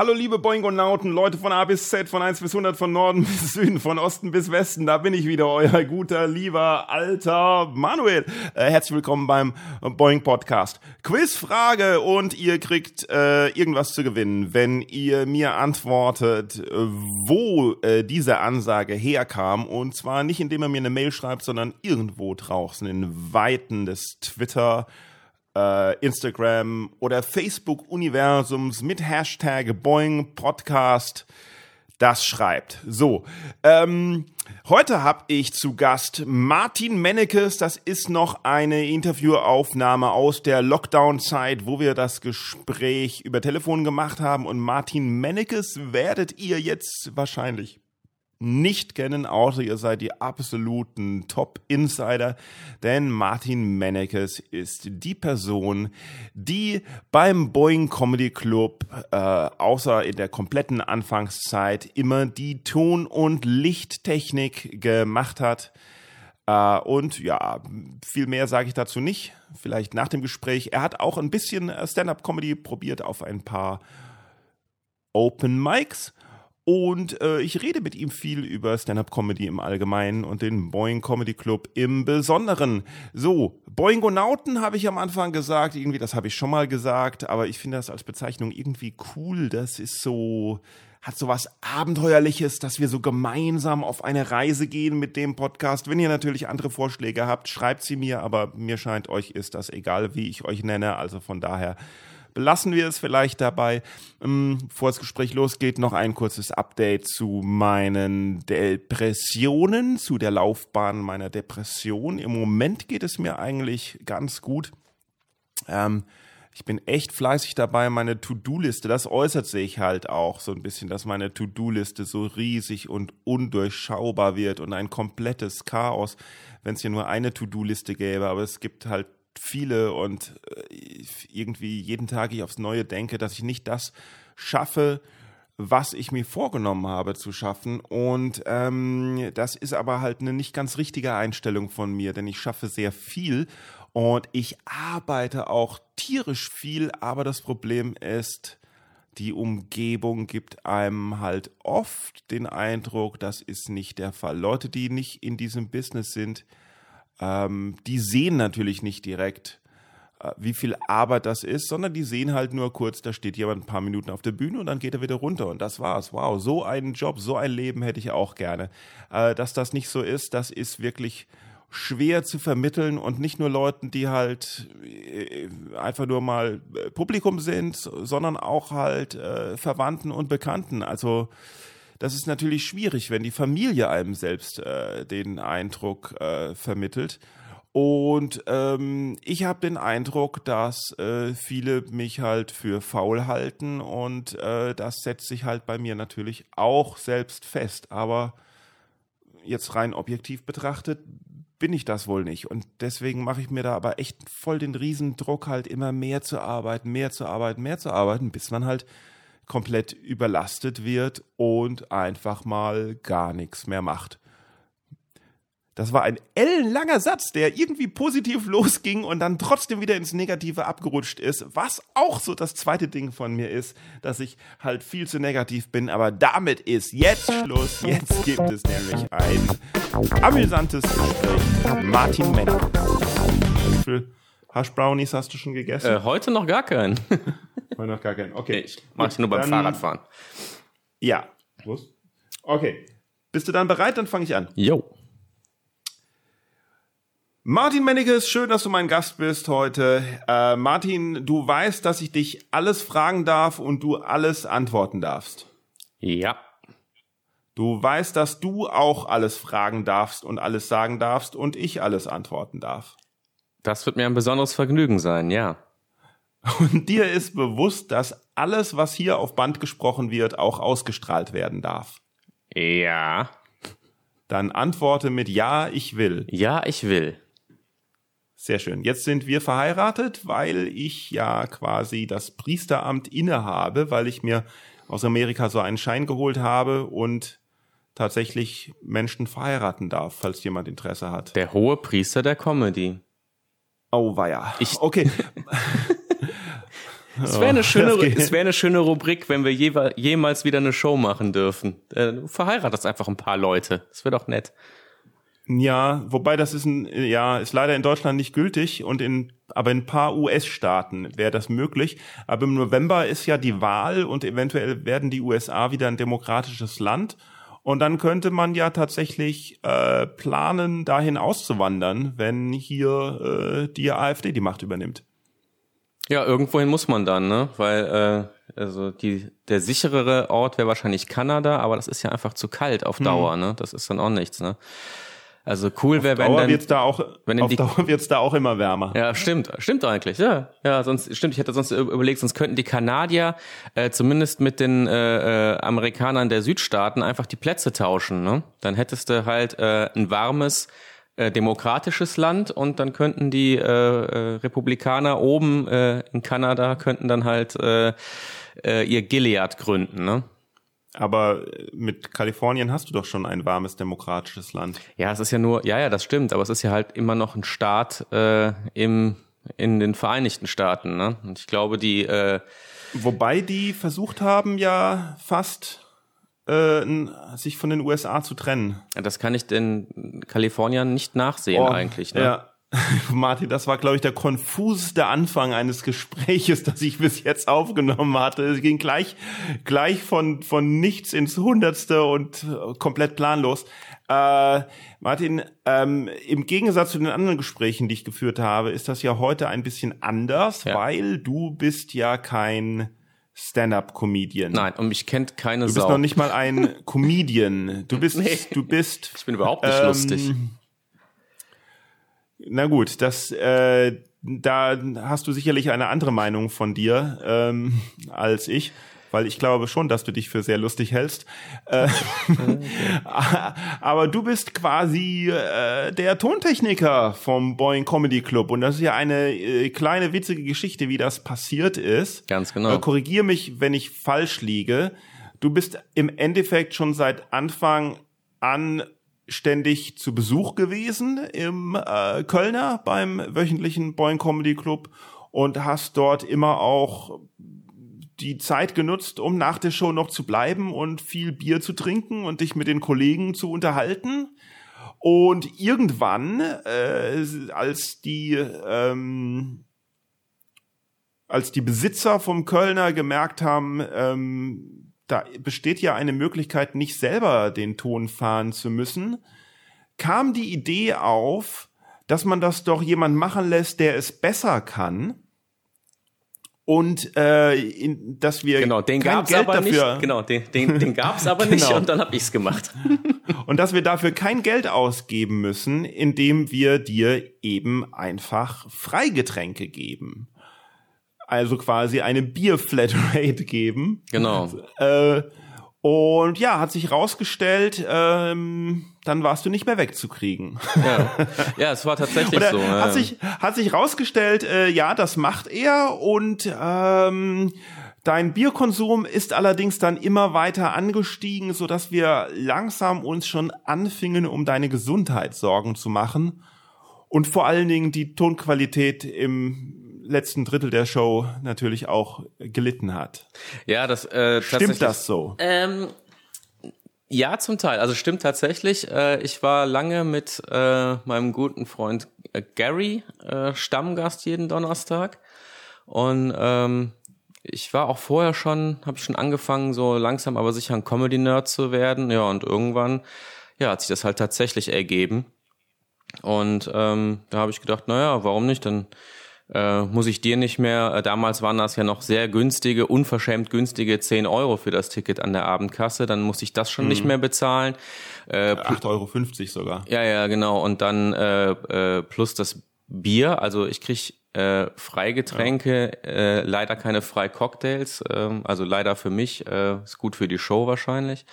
[0.00, 3.52] Hallo liebe Boingonauten, Leute von A bis Z, von 1 bis 100, von Norden bis
[3.52, 8.24] Süden, von Osten bis Westen, da bin ich wieder, euer guter, lieber, alter Manuel.
[8.54, 10.80] Äh, herzlich willkommen beim Boing Podcast.
[11.02, 18.38] Quizfrage und ihr kriegt äh, irgendwas zu gewinnen, wenn ihr mir antwortet, wo äh, diese
[18.38, 19.66] Ansage herkam.
[19.66, 24.16] Und zwar nicht, indem ihr mir eine Mail schreibt, sondern irgendwo draußen in Weiten des
[24.22, 24.86] Twitter-
[25.56, 31.26] äh, Instagram oder Facebook-Universums mit Hashtag Boing Podcast
[32.00, 32.78] das schreibt.
[32.86, 33.24] So,
[33.62, 34.24] ähm,
[34.70, 37.58] heute habe ich zu Gast Martin Mennekes.
[37.58, 44.18] Das ist noch eine Interviewaufnahme aus der Lockdown-Zeit, wo wir das Gespräch über Telefon gemacht
[44.18, 44.46] haben.
[44.46, 47.80] Und Martin Mennekes werdet ihr jetzt wahrscheinlich
[48.40, 52.36] nicht kennen, außer ihr seid die absoluten Top-Insider,
[52.82, 55.90] denn Martin Mennekes ist die Person,
[56.32, 56.80] die
[57.12, 64.80] beim Boeing Comedy Club, äh, außer in der kompletten Anfangszeit, immer die Ton- und Lichttechnik
[64.80, 65.72] gemacht hat.
[66.46, 67.62] Äh, und ja,
[68.02, 70.70] viel mehr sage ich dazu nicht, vielleicht nach dem Gespräch.
[70.72, 73.80] Er hat auch ein bisschen Stand-up-Comedy probiert auf ein paar
[75.12, 76.14] Open Mics
[76.70, 81.34] und äh, ich rede mit ihm viel über Stand-Up-Comedy im Allgemeinen und den Boeing Comedy
[81.34, 82.84] Club im Besonderen.
[83.12, 87.48] So, Boingonauten habe ich am Anfang gesagt, irgendwie, das habe ich schon mal gesagt, aber
[87.48, 89.48] ich finde das als Bezeichnung irgendwie cool.
[89.48, 90.60] Das ist so,
[91.02, 95.90] hat so was Abenteuerliches, dass wir so gemeinsam auf eine Reise gehen mit dem Podcast.
[95.90, 99.70] Wenn ihr natürlich andere Vorschläge habt, schreibt sie mir, aber mir scheint euch ist das
[99.70, 100.94] egal, wie ich euch nenne.
[100.94, 101.74] Also von daher
[102.34, 103.82] belassen wir es vielleicht dabei.
[104.22, 111.00] Ähm, bevor das Gespräch losgeht, noch ein kurzes Update zu meinen Depressionen, zu der Laufbahn
[111.00, 112.18] meiner Depression.
[112.18, 114.72] Im Moment geht es mir eigentlich ganz gut.
[115.68, 116.04] Ähm,
[116.52, 120.88] ich bin echt fleißig dabei, meine To-Do-Liste, das äußert sich halt auch so ein bisschen,
[120.88, 126.16] dass meine To-Do-Liste so riesig und undurchschaubar wird und ein komplettes Chaos,
[126.64, 129.06] wenn es hier nur eine To-Do-Liste gäbe, aber es gibt halt
[129.38, 133.92] viele und äh, irgendwie jeden Tag ich aufs Neue denke, dass ich nicht das
[134.36, 135.00] schaffe,
[135.56, 137.80] was ich mir vorgenommen habe zu schaffen.
[137.80, 142.38] Und ähm, das ist aber halt eine nicht ganz richtige Einstellung von mir, denn ich
[142.38, 143.46] schaffe sehr viel
[143.92, 148.58] und ich arbeite auch tierisch viel, aber das Problem ist,
[149.18, 154.38] die Umgebung gibt einem halt oft den Eindruck, das ist nicht der Fall.
[154.38, 156.46] Leute, die nicht in diesem Business sind,
[157.20, 159.60] ähm, die sehen natürlich nicht direkt,
[160.20, 163.62] äh, wie viel Arbeit das ist, sondern die sehen halt nur kurz, da steht jemand
[163.62, 166.12] ein paar Minuten auf der Bühne und dann geht er wieder runter und das war's.
[166.12, 168.70] Wow, so einen Job, so ein Leben hätte ich auch gerne.
[169.10, 171.26] Äh, dass das nicht so ist, das ist wirklich
[171.70, 177.38] schwer zu vermitteln und nicht nur Leuten, die halt äh, einfach nur mal äh, Publikum
[177.38, 180.82] sind, sondern auch halt äh, Verwandten und Bekannten.
[180.82, 181.28] Also
[182.00, 187.20] das ist natürlich schwierig, wenn die Familie einem selbst äh, den Eindruck äh, vermittelt.
[187.72, 194.36] Und ähm, ich habe den Eindruck, dass äh, viele mich halt für faul halten und
[194.38, 197.92] äh, das setzt sich halt bei mir natürlich auch selbst fest.
[197.92, 198.32] Aber
[199.44, 201.00] jetzt rein objektiv betrachtet
[201.58, 202.50] bin ich das wohl nicht.
[202.50, 206.40] Und deswegen mache ich mir da aber echt voll den Riesendruck, halt immer mehr zu
[206.40, 208.86] arbeiten, mehr zu arbeiten, mehr zu arbeiten, bis man halt
[209.50, 214.20] komplett überlastet wird und einfach mal gar nichts mehr macht.
[215.74, 220.66] Das war ein ellenlanger Satz, der irgendwie positiv losging und dann trotzdem wieder ins Negative
[220.66, 225.08] abgerutscht ist, was auch so das zweite Ding von mir ist, dass ich halt viel
[225.08, 227.80] zu negativ bin, aber damit ist jetzt Schluss.
[227.80, 229.48] Jetzt gibt es nämlich ein
[230.22, 231.82] amüsantes Gespräch.
[231.82, 232.70] Martin Männer.
[234.52, 235.96] Hash Brownies hast du schon gegessen?
[235.96, 236.98] Äh, heute noch gar keinen.
[237.78, 238.34] Heute noch gar keinen.
[238.34, 238.52] Okay.
[238.52, 240.00] Nee, ich mach ich nur beim dann, Fahrradfahren.
[240.98, 241.28] Ja.
[241.62, 241.94] Prost.
[242.42, 242.84] Okay.
[243.32, 243.96] Bist du dann bereit?
[243.96, 244.48] Dann fange ich an.
[244.54, 244.84] Jo.
[247.42, 250.02] Martin Mennekes, schön, dass du mein Gast bist heute.
[250.28, 255.46] Äh, Martin, du weißt, dass ich dich alles fragen darf und du alles antworten darfst.
[256.00, 256.36] Ja.
[257.54, 262.06] Du weißt, dass du auch alles fragen darfst und alles sagen darfst und ich alles
[262.06, 262.96] antworten darf.
[263.62, 265.56] Das wird mir ein besonderes Vergnügen sein, ja.
[266.58, 271.60] Und dir ist bewusst, dass alles, was hier auf Band gesprochen wird, auch ausgestrahlt werden
[271.60, 272.00] darf.
[272.54, 273.30] Ja.
[274.28, 276.26] Dann antworte mit Ja, ich will.
[276.30, 277.20] Ja, ich will.
[278.36, 278.84] Sehr schön.
[278.84, 284.46] Jetzt sind wir verheiratet, weil ich ja quasi das Priesteramt innehabe, weil ich mir
[284.88, 287.38] aus Amerika so einen Schein geholt habe und
[287.94, 291.36] tatsächlich Menschen verheiraten darf, falls jemand Interesse hat.
[291.36, 293.00] Der hohe Priester der Comedy.
[293.90, 294.54] Oh, weia.
[294.58, 295.10] Ich- okay.
[297.22, 300.72] Es wäre eine, Oh, schöne, es wär eine schöne Rubrik, wenn wir jemals wieder eine
[300.72, 301.76] Show machen dürfen.
[301.94, 303.84] Äh, Du verheiratest einfach ein paar Leute.
[303.90, 304.52] Das wäre doch nett.
[305.46, 309.70] Ja, wobei das ist ein, ja, ist leider in Deutschland nicht gültig und in, aber
[309.72, 311.98] in ein paar US-Staaten wäre das möglich.
[312.26, 316.78] Aber im November ist ja die Wahl und eventuell werden die USA wieder ein demokratisches
[316.78, 317.16] Land.
[317.70, 324.32] Und dann könnte man ja tatsächlich äh, planen, dahin auszuwandern, wenn hier äh, die AfD
[324.32, 325.04] die Macht übernimmt.
[326.08, 327.48] Ja, irgendwohin muss man dann, ne?
[327.58, 332.34] Weil äh, also die der sicherere Ort wäre wahrscheinlich Kanada, aber das ist ja einfach
[332.34, 333.54] zu kalt auf Dauer, ne?
[333.56, 334.56] Das ist dann auch nichts, ne?
[335.44, 338.18] Also cool wäre, wenn Dauer dann wird's da auch, wenn auf die- Dauer wird's da
[338.18, 338.92] auch immer wärmer.
[338.94, 340.48] Ja, stimmt, stimmt eigentlich, ja.
[340.64, 343.34] Ja, sonst stimmt, ich hätte sonst überlegt, sonst könnten die Kanadier
[343.74, 348.42] äh, zumindest mit den äh, äh, Amerikanern der Südstaaten einfach die Plätze tauschen, ne?
[348.60, 350.68] Dann hättest du halt äh, ein warmes
[351.16, 357.08] äh, demokratisches Land und dann könnten die äh, äh, Republikaner oben äh, in Kanada könnten
[357.08, 357.94] dann halt äh,
[358.64, 360.22] äh, ihr Gilead gründen, ne?
[360.94, 364.80] Aber mit Kalifornien hast du doch schon ein warmes demokratisches Land.
[364.96, 367.14] Ja, es ist ja nur, ja, ja, das stimmt, aber es ist ja halt immer
[367.14, 369.16] noch ein Staat äh, im
[369.56, 371.16] in den Vereinigten Staaten, ne?
[371.22, 372.40] Und ich glaube, die äh,
[372.92, 375.80] Wobei die versucht haben, ja fast
[376.46, 376.84] äh,
[377.36, 378.82] sich von den USA zu trennen.
[378.94, 382.14] Das kann ich den Kaliforniern nicht nachsehen eigentlich.
[382.14, 382.20] Ne?
[382.20, 382.49] Oh, Ja.
[383.12, 388.16] Martin, das war, glaube ich, der konfuseste Anfang eines Gespräches, das ich bis jetzt aufgenommen
[388.16, 388.44] hatte.
[388.44, 389.16] Es ging gleich,
[389.64, 393.64] gleich von, von nichts ins Hundertste und äh, komplett planlos.
[394.08, 394.62] Äh,
[395.00, 399.18] Martin, ähm, im Gegensatz zu den anderen Gesprächen, die ich geführt habe, ist das ja
[399.18, 400.76] heute ein bisschen anders, Ja.
[400.76, 402.90] weil du bist ja kein
[403.34, 404.52] Stand-up-Comedian.
[404.52, 405.90] Nein, und mich kennt keine Du bist Sau.
[405.90, 407.84] noch nicht mal ein Comedian.
[407.88, 408.38] Du bist, Nee.
[408.52, 409.12] du bist.
[409.16, 410.34] ich bin überhaupt nicht ähm, lustig.
[412.46, 418.48] Na gut, das, äh, da hast du sicherlich eine andere Meinung von dir ähm, als
[418.48, 418.72] ich,
[419.10, 421.26] weil ich glaube schon, dass du dich für sehr lustig hältst.
[421.66, 421.88] Äh,
[423.80, 428.94] aber du bist quasi äh, der Tontechniker vom Boeing Comedy Club und das ist ja
[428.94, 432.26] eine äh, kleine witzige Geschichte, wie das passiert ist.
[432.28, 432.74] Ganz genau.
[432.74, 434.92] Äh, korrigier mich, wenn ich falsch liege.
[435.40, 437.98] Du bist im Endeffekt schon seit Anfang
[438.40, 438.82] an
[439.30, 444.90] ständig zu Besuch gewesen im äh, Kölner beim wöchentlichen Boeing Comedy Club
[445.30, 447.20] und hast dort immer auch
[448.18, 452.24] die Zeit genutzt, um nach der Show noch zu bleiben und viel Bier zu trinken
[452.24, 454.36] und dich mit den Kollegen zu unterhalten.
[454.98, 459.64] Und irgendwann, äh, als die ähm,
[461.30, 467.50] als die Besitzer vom Kölner gemerkt haben, ähm, da besteht ja eine Möglichkeit, nicht selber
[467.50, 469.18] den Ton fahren zu müssen,
[469.98, 471.68] kam die Idee auf,
[472.06, 475.14] dass man das doch jemand machen lässt, der es besser kann.
[476.64, 480.00] Und äh, in, dass wir Genau, den kein Geld aber dafür nicht.
[480.02, 481.78] Genau, den, den, den gab's aber nicht Genau.
[481.78, 482.72] und dann hab ich's gemacht.
[483.46, 490.28] und dass wir dafür kein Geld ausgeben müssen, indem wir dir eben einfach Freigetränke geben.
[491.30, 494.02] Also quasi eine Bierflatrate geben.
[494.10, 494.48] Genau.
[494.78, 495.22] Äh,
[495.80, 500.58] und ja, hat sich rausgestellt, ähm, dann warst du nicht mehr wegzukriegen.
[500.74, 501.10] Ja,
[501.56, 502.60] ja es war tatsächlich Oder so.
[502.60, 502.92] hat ja.
[502.92, 507.52] sich hat sich rausgestellt, äh, ja, das macht er und ähm,
[508.02, 514.26] dein Bierkonsum ist allerdings dann immer weiter angestiegen, so dass wir langsam uns schon anfingen,
[514.26, 516.42] um deine Gesundheit Sorgen zu machen
[517.08, 519.79] und vor allen Dingen die Tonqualität im
[520.10, 523.26] letzten Drittel der Show natürlich auch gelitten hat.
[523.66, 525.36] ja, das äh, Stimmt das so?
[525.38, 525.88] Ähm,
[527.08, 527.80] ja, zum Teil.
[527.80, 528.88] Also stimmt tatsächlich.
[528.90, 535.18] Äh, ich war lange mit äh, meinem guten Freund äh, Gary äh, Stammgast jeden Donnerstag.
[535.86, 536.92] Und ähm,
[537.42, 541.48] ich war auch vorher schon, habe ich schon angefangen, so langsam aber sicher ein Comedy-Nerd
[541.48, 542.12] zu werden.
[542.12, 543.00] Ja, und irgendwann
[543.58, 545.26] ja, hat sich das halt tatsächlich ergeben.
[546.22, 548.64] Und ähm, da habe ich gedacht, naja, warum nicht?
[548.66, 548.86] Dann
[549.52, 553.50] äh, muss ich dir nicht mehr, äh, damals waren das ja noch sehr günstige, unverschämt
[553.50, 557.04] günstige 10 Euro für das Ticket an der Abendkasse, dann muss ich das schon nicht
[557.04, 557.74] mehr bezahlen.
[558.28, 559.08] Äh, 8,50 Euro
[559.46, 559.84] sogar.
[559.88, 560.62] ja, ja, genau.
[560.64, 567.02] Und dann äh, äh, plus das Bier, also ich krieg äh, Freigetränke, äh, leider keine
[567.02, 571.26] Freicocktails, ähm, also leider für mich, äh, ist gut für die Show wahrscheinlich.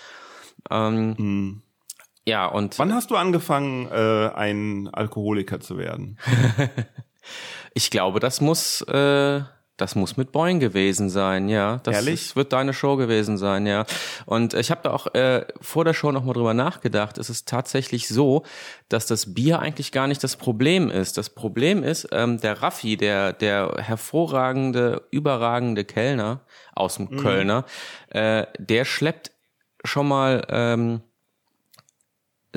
[0.72, 1.62] Ähm,
[2.26, 2.78] Ja, und.
[2.78, 6.18] Wann hast du angefangen, äh, ein Alkoholiker zu werden?
[7.78, 9.42] ich glaube, das muss, äh,
[9.78, 11.80] das muss mit Boing gewesen sein, ja.
[11.84, 12.14] Das Ehrlich?
[12.16, 13.86] Ist, wird deine Show gewesen sein, ja.
[14.26, 17.20] Und ich habe da auch äh, vor der Show nochmal drüber nachgedacht.
[17.20, 18.42] Es ist tatsächlich so,
[18.90, 21.20] dass das Bier eigentlich gar nicht das Problem ist.
[21.20, 26.42] Das Problem ist, ähm, der Raffi, der, der hervorragende, überragende Kellner
[26.74, 27.18] aus dem mhm.
[27.18, 27.66] Kölner,
[28.10, 29.30] äh, der schleppt
[29.86, 31.02] schon mal ähm,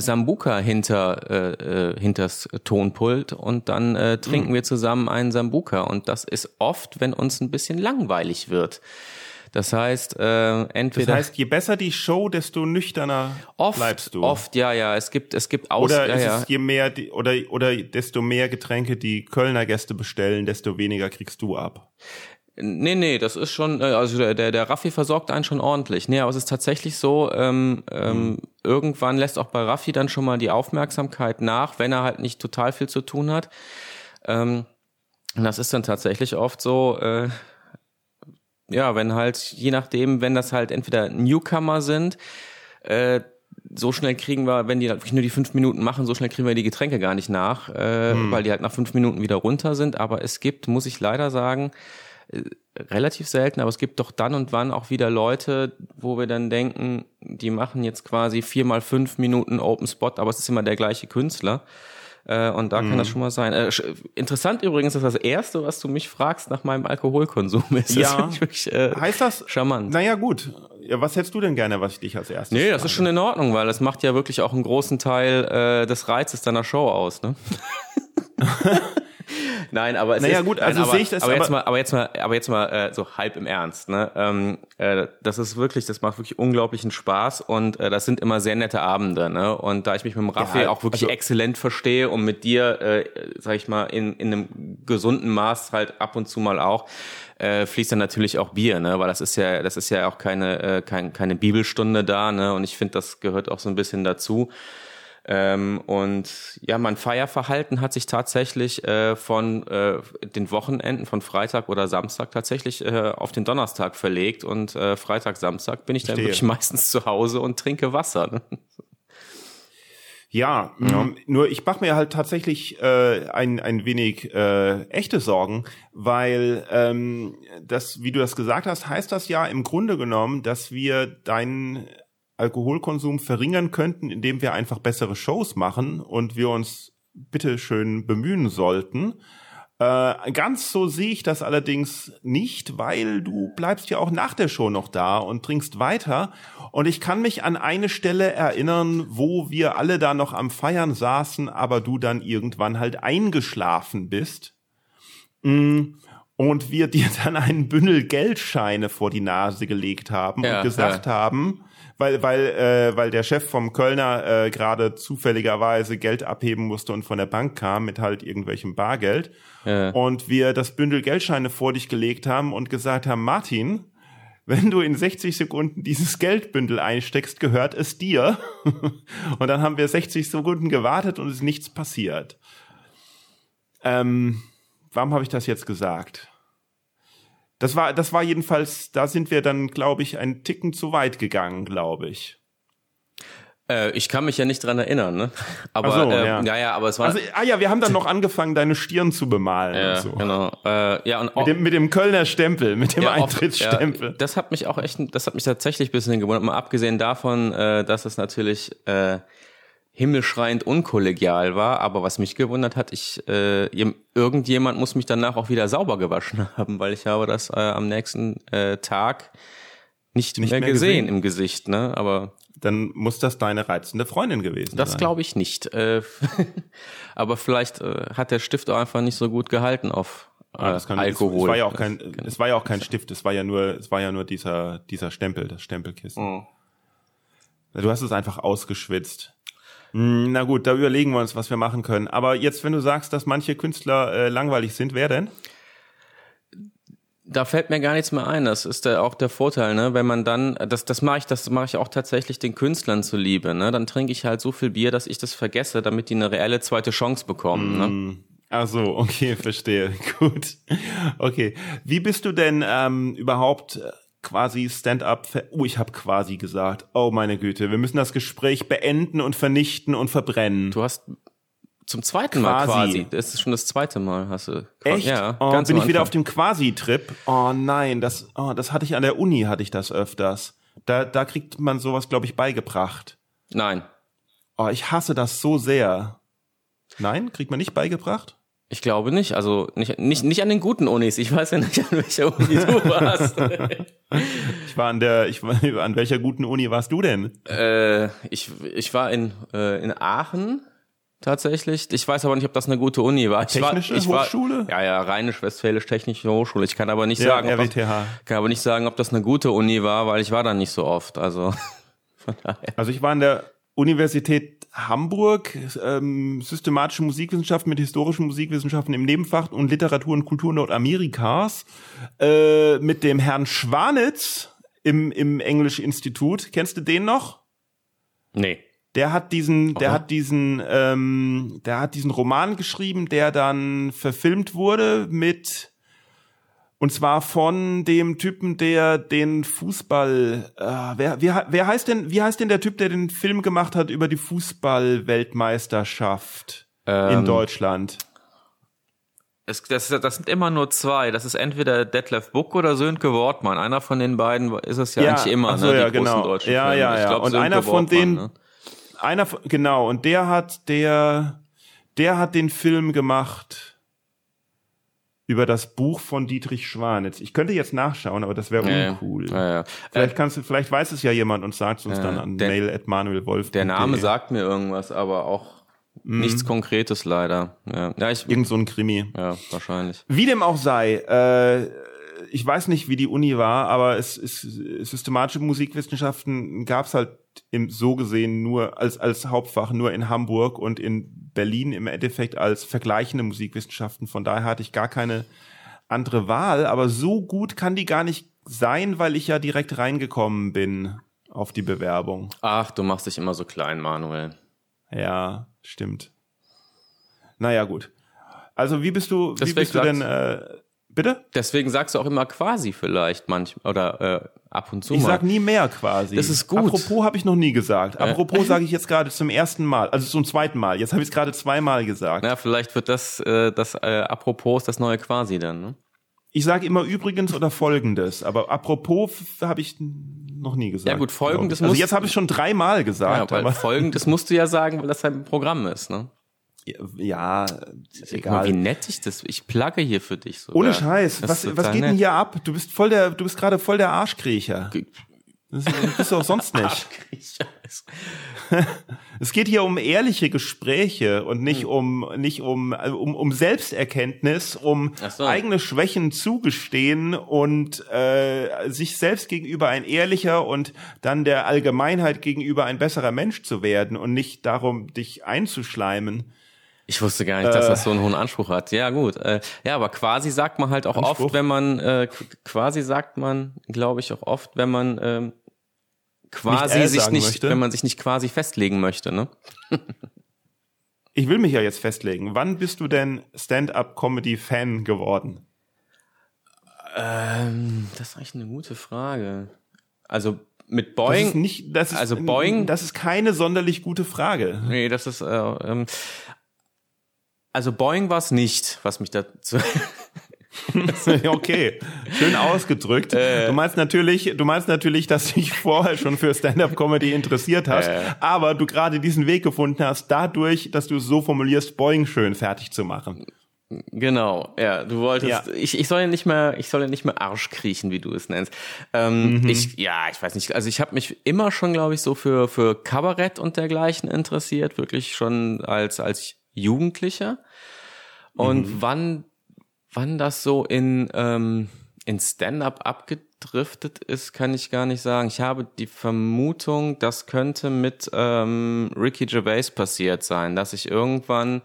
[0.01, 4.55] Sambuka hinter äh, äh, hinters Tonpult und dann äh, trinken mm.
[4.55, 8.81] wir zusammen einen Sambuka und das ist oft, wenn uns ein bisschen langweilig wird.
[9.53, 11.07] Das heißt, äh, entweder.
[11.07, 14.23] Das heißt, je besser die Show, desto nüchterner oft, bleibst du.
[14.23, 14.97] Oft, ja, ja.
[14.97, 18.23] Es gibt, es gibt Aus Oder ja, ist es je mehr, die, oder, oder desto
[18.23, 21.91] mehr Getränke die Kölner Gäste bestellen, desto weniger kriegst du ab.
[22.63, 26.09] Nee, nee, das ist schon, äh, also der, der, der Raffi versorgt einen schon ordentlich.
[26.09, 28.39] Nee, aber es ist tatsächlich so, ähm, ähm, mhm.
[28.63, 32.41] irgendwann lässt auch bei Raffi dann schon mal die Aufmerksamkeit nach, wenn er halt nicht
[32.41, 33.51] total viel zu tun hat.
[34.27, 34.67] Ähm,
[35.37, 37.29] und das ist dann tatsächlich oft so, äh,
[38.69, 42.19] ja, wenn halt, je nachdem, wenn das halt entweder Newcomer sind,
[42.83, 43.21] äh,
[43.75, 46.29] so schnell kriegen wir, wenn die halt wirklich nur die fünf Minuten machen, so schnell
[46.29, 48.31] kriegen wir die Getränke gar nicht nach, äh, hm.
[48.31, 50.01] weil die halt nach fünf Minuten wieder runter sind.
[50.01, 51.71] Aber es gibt, muss ich leider sagen,
[52.79, 56.51] relativ selten, aber es gibt doch dann und wann auch wieder Leute, wo wir dann
[56.51, 60.63] denken, die machen jetzt quasi vier mal fünf Minuten Open Spot, aber es ist immer
[60.63, 61.63] der gleiche Künstler.
[62.27, 62.91] Äh, und da mhm.
[62.91, 63.13] kann das mhm.
[63.13, 63.53] schon mal sein.
[63.53, 63.71] Äh,
[64.15, 67.97] interessant übrigens, dass das erste, was du mich fragst nach meinem Alkoholkonsum ist.
[67.97, 68.27] Ja.
[68.27, 69.91] Das wirklich, äh, heißt das charmant?
[69.91, 70.53] Naja, gut.
[70.83, 72.57] Ja, was hättest du denn gerne, was ich dich als erstes?
[72.57, 72.87] Nee, das frage?
[72.87, 76.09] ist schon in Ordnung, weil das macht ja wirklich auch einen großen Teil äh, des
[76.09, 77.35] Reizes deiner Show aus, ne?
[79.71, 81.63] Nein, aber es naja, ist, gut, also nein, aber, sehe ich das aber, jetzt mal,
[81.63, 83.89] aber jetzt mal, aber jetzt mal äh, so halb im Ernst.
[83.89, 84.11] Ne?
[84.15, 88.41] Ähm, äh, das ist wirklich, das macht wirklich unglaublichen Spaß und äh, das sind immer
[88.41, 89.31] sehr nette Abende.
[89.31, 89.57] Ne?
[89.57, 92.45] Und da ich mich mit dem Raffi ja, auch wirklich also, exzellent verstehe und mit
[92.45, 93.05] dir, äh,
[93.39, 96.87] sag ich mal, in, in einem gesunden Maß halt ab und zu mal auch,
[97.41, 98.99] äh, fließt dann natürlich auch Bier, ne?
[98.99, 102.53] Weil das ist ja, das ist ja auch keine, äh, kein, keine Bibelstunde da, ne?
[102.53, 104.51] Und ich finde, das gehört auch so ein bisschen dazu.
[105.27, 109.99] Ähm, und ja, mein Feierverhalten hat sich tatsächlich äh, von äh,
[110.35, 114.45] den Wochenenden, von Freitag oder Samstag tatsächlich äh, auf den Donnerstag verlegt.
[114.45, 116.25] Und äh, Freitag, Samstag bin ich Verstehe.
[116.25, 118.29] dann wirklich meistens zu Hause und trinke Wasser.
[118.29, 118.43] Ne?
[120.33, 121.09] Ja, ja.
[121.27, 127.35] nur ich mache mir halt tatsächlich äh, ein, ein wenig äh, echte Sorgen, weil ähm,
[127.61, 131.89] das, wie du das gesagt hast, heißt das ja im Grunde genommen, dass wir deinen
[132.41, 138.49] Alkoholkonsum verringern könnten, indem wir einfach bessere Shows machen und wir uns bitte schön bemühen
[138.49, 139.15] sollten.
[139.81, 144.49] Äh, ganz so sehe ich das allerdings nicht, weil du bleibst ja auch nach der
[144.49, 146.33] Show noch da und trinkst weiter.
[146.71, 150.95] Und ich kann mich an eine Stelle erinnern, wo wir alle da noch am Feiern
[150.95, 154.55] saßen, aber du dann irgendwann halt eingeschlafen bist.
[155.43, 155.95] Mm,
[156.37, 161.07] und wir dir dann einen Bündel Geldscheine vor die Nase gelegt haben ja, und gesagt
[161.07, 161.13] ja.
[161.13, 161.65] haben,
[162.01, 167.05] weil weil äh, weil der Chef vom Kölner äh, gerade zufälligerweise Geld abheben musste und
[167.05, 169.31] von der Bank kam mit halt irgendwelchem Bargeld
[169.65, 169.91] ja.
[169.91, 173.85] und wir das Bündel Geldscheine vor dich gelegt haben und gesagt haben Martin
[174.51, 178.37] wenn du in 60 Sekunden dieses Geldbündel einsteckst, gehört es dir.
[179.39, 182.37] und dann haben wir 60 Sekunden gewartet und es ist nichts passiert.
[183.85, 184.43] Ähm,
[184.93, 186.30] warum habe ich das jetzt gesagt?
[187.61, 191.19] Das war, das war jedenfalls, da sind wir dann, glaube ich, einen Ticken zu weit
[191.19, 192.41] gegangen, glaube ich.
[193.71, 195.31] Äh, ich kann mich ja nicht dran erinnern, ne?
[195.75, 196.43] Aber so, äh, ja.
[196.43, 197.09] ja, ja, aber es war.
[197.09, 199.77] Also, ah ja, wir haben dann noch angefangen, deine Stirn zu bemalen.
[199.77, 200.13] Ja, so.
[200.13, 200.51] genau.
[200.65, 204.09] Äh, ja und mit dem, mit dem Kölner Stempel, mit dem ja, Eintrittsstempel.
[204.09, 206.43] Ja, das hat mich auch echt, das hat mich tatsächlich ein bisschen gewundert.
[206.43, 209.19] Mal abgesehen davon, äh, dass es natürlich äh,
[209.93, 213.67] himmelschreiend unkollegial war, aber was mich gewundert hat, ich äh,
[214.15, 217.89] irgendjemand muss mich danach auch wieder sauber gewaschen haben, weil ich habe das äh, am
[217.89, 219.31] nächsten äh, Tag
[220.15, 221.97] nicht, nicht mehr, mehr gesehen, gesehen, im Gesicht, ne?
[221.97, 224.95] Aber dann muss das deine reizende Freundin gewesen das sein.
[224.95, 225.73] Das glaube ich nicht.
[225.73, 226.03] Äh,
[227.15, 230.81] aber vielleicht äh, hat der Stift auch einfach nicht so gut gehalten auf äh, ah,
[230.89, 231.37] Alkohol.
[231.37, 233.11] Es, es, war ja auch kein, es war ja auch kein Stift.
[233.11, 236.23] Es war ja nur, es war ja nur dieser dieser Stempel, das Stempelkissen.
[236.23, 236.47] Oh.
[237.73, 239.35] Du hast es einfach ausgeschwitzt.
[239.93, 242.09] Hm, na gut, da überlegen wir uns, was wir machen können.
[242.09, 245.29] Aber jetzt, wenn du sagst, dass manche Künstler äh, langweilig sind, wer denn?
[247.25, 248.45] Da fällt mir gar nichts mehr ein.
[248.45, 249.95] Das ist der, auch der Vorteil, ne?
[249.95, 253.55] Wenn man dann, das, das mache ich, das mache ich auch tatsächlich den Künstlern zuliebe.
[253.55, 253.71] Ne?
[253.71, 256.59] Dann trinke ich halt so viel Bier, dass ich das vergesse, damit die eine reelle
[256.59, 257.75] zweite Chance bekommen.
[257.75, 257.79] Mm.
[257.79, 257.85] Ne?
[257.85, 258.25] Hm.
[258.51, 259.93] Ach so, okay, verstehe.
[260.19, 260.57] Gut.
[261.19, 261.55] Okay.
[261.85, 263.81] Wie bist du denn ähm, überhaupt
[264.23, 265.29] quasi Stand-up.
[265.51, 266.87] Oh, ich habe quasi gesagt.
[266.95, 270.71] Oh meine Güte, wir müssen das Gespräch beenden und vernichten und verbrennen.
[270.71, 271.11] Du hast
[271.87, 273.07] zum zweiten Mal quasi.
[273.11, 274.69] Das ist schon das zweite Mal, hast du.
[274.85, 275.07] Echt?
[275.07, 277.13] Ja, oh, ganz bin ich wieder auf dem Quasi-Trip?
[277.27, 280.57] Oh nein, das, oh, das hatte ich an der Uni, hatte ich das öfters.
[280.87, 283.19] Da, da kriegt man sowas, glaube ich, beigebracht.
[283.51, 283.83] Nein.
[284.57, 286.21] Oh, ich hasse das so sehr.
[286.99, 288.37] Nein, kriegt man nicht beigebracht?
[288.73, 289.35] Ich glaube nicht.
[289.35, 291.19] Also nicht, nicht, nicht an den guten Unis.
[291.19, 293.37] Ich weiß ja nicht, an welcher Uni du warst.
[294.67, 297.33] ich war an der, ich war, an welcher guten Uni warst du denn?
[297.49, 300.61] Äh, ich, ich war in, äh, in Aachen
[301.21, 301.93] tatsächlich.
[301.93, 303.43] Ich weiß aber nicht, ob das eine gute Uni war.
[303.43, 304.69] Ich Technische war, ich Hochschule?
[304.69, 306.65] War, ja, ja, Rheinisch-Westfälisch Technische Hochschule.
[306.65, 307.75] Ich kann aber nicht ja, sagen, ob das,
[308.25, 310.71] kann aber nicht sagen, ob das eine gute Uni war, weil ich war da nicht
[310.71, 311.19] so oft.
[311.19, 311.53] Also
[312.15, 312.75] von daher.
[312.77, 313.51] Also ich war an der
[313.81, 321.65] Universität Hamburg, ähm, systematische Musikwissenschaften mit historischen Musikwissenschaften im Nebenfach und Literatur und Kultur Nordamerikas
[322.21, 326.53] äh, mit dem Herrn Schwanitz im, im Englisch Institut.
[326.53, 327.41] Kennst du den noch?
[328.35, 328.59] Nee.
[328.95, 329.95] Der hat diesen, der Aha.
[329.95, 335.70] hat diesen, ähm, der hat diesen Roman geschrieben, der dann verfilmt wurde mit
[336.83, 340.65] und zwar von dem Typen, der den Fußball, äh,
[340.97, 343.91] wer, wer, wer heißt denn, wie heißt denn der Typ, der den Film gemacht hat
[343.91, 347.99] über die Fußball-Weltmeisterschaft ähm, in Deutschland?
[349.45, 351.11] Es, das, das sind immer nur zwei.
[351.11, 353.59] Das ist entweder Detlef Buck oder Sönke Wortmann.
[353.59, 356.39] Einer von den beiden ist es ja, ja eigentlich immer, so, ne, ja, genau.
[356.39, 357.09] Ja, ja, ja.
[357.09, 358.31] Glaub, und Sönke einer von Wortmann, denen, ne?
[358.99, 361.43] einer, genau, und der hat, der,
[361.99, 363.70] der hat den Film gemacht
[365.31, 367.21] über das Buch von Dietrich Schwanitz.
[367.21, 369.31] Ich könnte jetzt nachschauen, aber das wäre ja, uncool.
[369.31, 369.65] Ja, ja.
[369.93, 372.49] Vielleicht kannst du, vielleicht weiß es ja jemand und sagt es uns dann an der,
[372.49, 373.53] mail at manuelwolf.
[373.53, 375.63] Der Name sagt mir irgendwas, aber auch
[376.03, 376.19] mm.
[376.19, 377.59] nichts Konkretes leider.
[377.73, 379.13] Ja, ja ich, Irgend so ein Krimi.
[379.17, 380.05] Ja, wahrscheinlich.
[380.09, 381.71] Wie dem auch sei, äh,
[382.33, 387.19] ich weiß nicht, wie die Uni war, aber es ist systematische Musikwissenschaften gab es halt
[387.51, 392.39] im so gesehen nur als als Hauptfach nur in Hamburg und in Berlin im Endeffekt
[392.39, 394.07] als vergleichende Musikwissenschaften.
[394.07, 395.25] Von daher hatte ich gar keine
[395.89, 400.53] andere Wahl, aber so gut kann die gar nicht sein, weil ich ja direkt reingekommen
[400.53, 402.31] bin auf die Bewerbung.
[402.41, 404.37] Ach, du machst dich immer so klein, Manuel.
[404.91, 406.13] Ja, stimmt.
[407.39, 407.93] Naja, gut.
[408.55, 410.41] Also wie bist du, wie bist du denn, äh,
[410.95, 411.25] bitte?
[411.35, 415.09] Deswegen sagst du auch immer quasi vielleicht manchmal oder äh, ab und zu ich mal.
[415.09, 416.17] Ich sag nie mehr quasi.
[416.17, 416.59] Das ist gut.
[416.59, 417.97] Apropos habe ich noch nie gesagt.
[417.97, 418.11] Äh.
[418.11, 420.81] Apropos sage ich jetzt gerade zum ersten Mal, also zum zweiten Mal.
[420.81, 422.25] Jetzt habe ich es gerade zweimal gesagt.
[422.25, 425.61] Ja, vielleicht wird das äh, das äh, Apropos das neue quasi dann.
[425.61, 425.75] Ne?
[426.33, 430.89] Ich sage immer übrigens oder folgendes, aber apropos habe ich noch nie gesagt.
[430.89, 431.61] Ja gut, folgendes.
[431.61, 433.31] Also jetzt habe ich schon dreimal gesagt.
[433.31, 436.09] Ja, aber folgendes musst du ja sagen, weil das ein Programm ist, ne?
[436.97, 437.47] Ja,
[438.11, 438.33] egal.
[438.33, 440.53] Mal, wie nett ich das, ich plagge hier für dich so.
[440.53, 441.91] Ohne Scheiß, was, was geht nett.
[441.91, 442.43] denn hier ab?
[442.45, 444.71] Du bist voll der, du bist gerade voll der Arschkriecher.
[445.53, 445.65] Das
[445.97, 446.87] bist du auch sonst nicht.
[449.21, 451.69] es geht hier um ehrliche Gespräche und nicht hm.
[451.69, 455.27] um nicht um um, um Selbsterkenntnis, um so.
[455.27, 462.65] eigene Schwächen zugestehen und äh, sich selbst gegenüber ein ehrlicher und dann der Allgemeinheit gegenüber
[462.67, 466.33] ein besserer Mensch zu werden und nicht darum dich einzuschleimen.
[466.91, 468.73] Ich wusste gar nicht, dass das so einen hohen Anspruch hat.
[468.73, 469.17] Ja, gut.
[469.17, 471.27] Äh, ja, aber quasi sagt man halt auch Anspruch?
[471.27, 472.09] oft, wenn man, äh,
[472.45, 475.33] quasi sagt man, glaube ich, auch oft, wenn man ähm,
[476.33, 477.49] quasi nicht sich nicht, möchte.
[477.49, 479.29] wenn man sich nicht quasi festlegen möchte, ne?
[481.15, 482.35] ich will mich ja jetzt festlegen.
[482.35, 485.47] Wann bist du denn Stand-up-Comedy-Fan geworden?
[486.97, 489.49] Ähm, das ist eigentlich eine gute Frage.
[490.09, 491.19] Also mit Boeing.
[491.19, 492.67] Das ist nicht, das ist, also Boeing.
[492.67, 494.61] Das ist keine sonderlich gute Frage.
[494.67, 495.87] Nee, das ist, äh, ähm,
[497.53, 499.59] also Boeing war es nicht, was mich dazu.
[501.29, 501.79] okay,
[502.19, 503.15] schön ausgedrückt.
[503.15, 507.69] Äh, du meinst natürlich, du meinst natürlich, dass du dich vorher schon für Stand-up-Comedy interessiert
[507.69, 511.77] hast, äh, aber du gerade diesen Weg gefunden hast, dadurch, dass du es so formulierst,
[511.77, 513.27] Boeing schön fertig zu machen.
[513.93, 515.55] Genau, ja, du wolltest, ja.
[515.55, 518.13] ich, ich soll ja nicht mehr, ich soll ja nicht mehr Arsch kriechen, wie du
[518.13, 518.53] es nennst.
[518.93, 519.49] Ähm, mhm.
[519.49, 522.49] Ich, ja, ich weiß nicht, also ich habe mich immer schon, glaube ich, so für
[522.49, 527.39] für Kabarett und dergleichen interessiert, wirklich schon als als Jugendlicher.
[528.35, 528.77] Und mhm.
[528.83, 529.25] wann,
[529.93, 531.69] wann das so in, ähm,
[532.05, 535.29] in Stand-up abgedriftet ist, kann ich gar nicht sagen.
[535.29, 541.63] Ich habe die Vermutung, das könnte mit ähm, Ricky Gervais passiert sein, dass ich irgendwann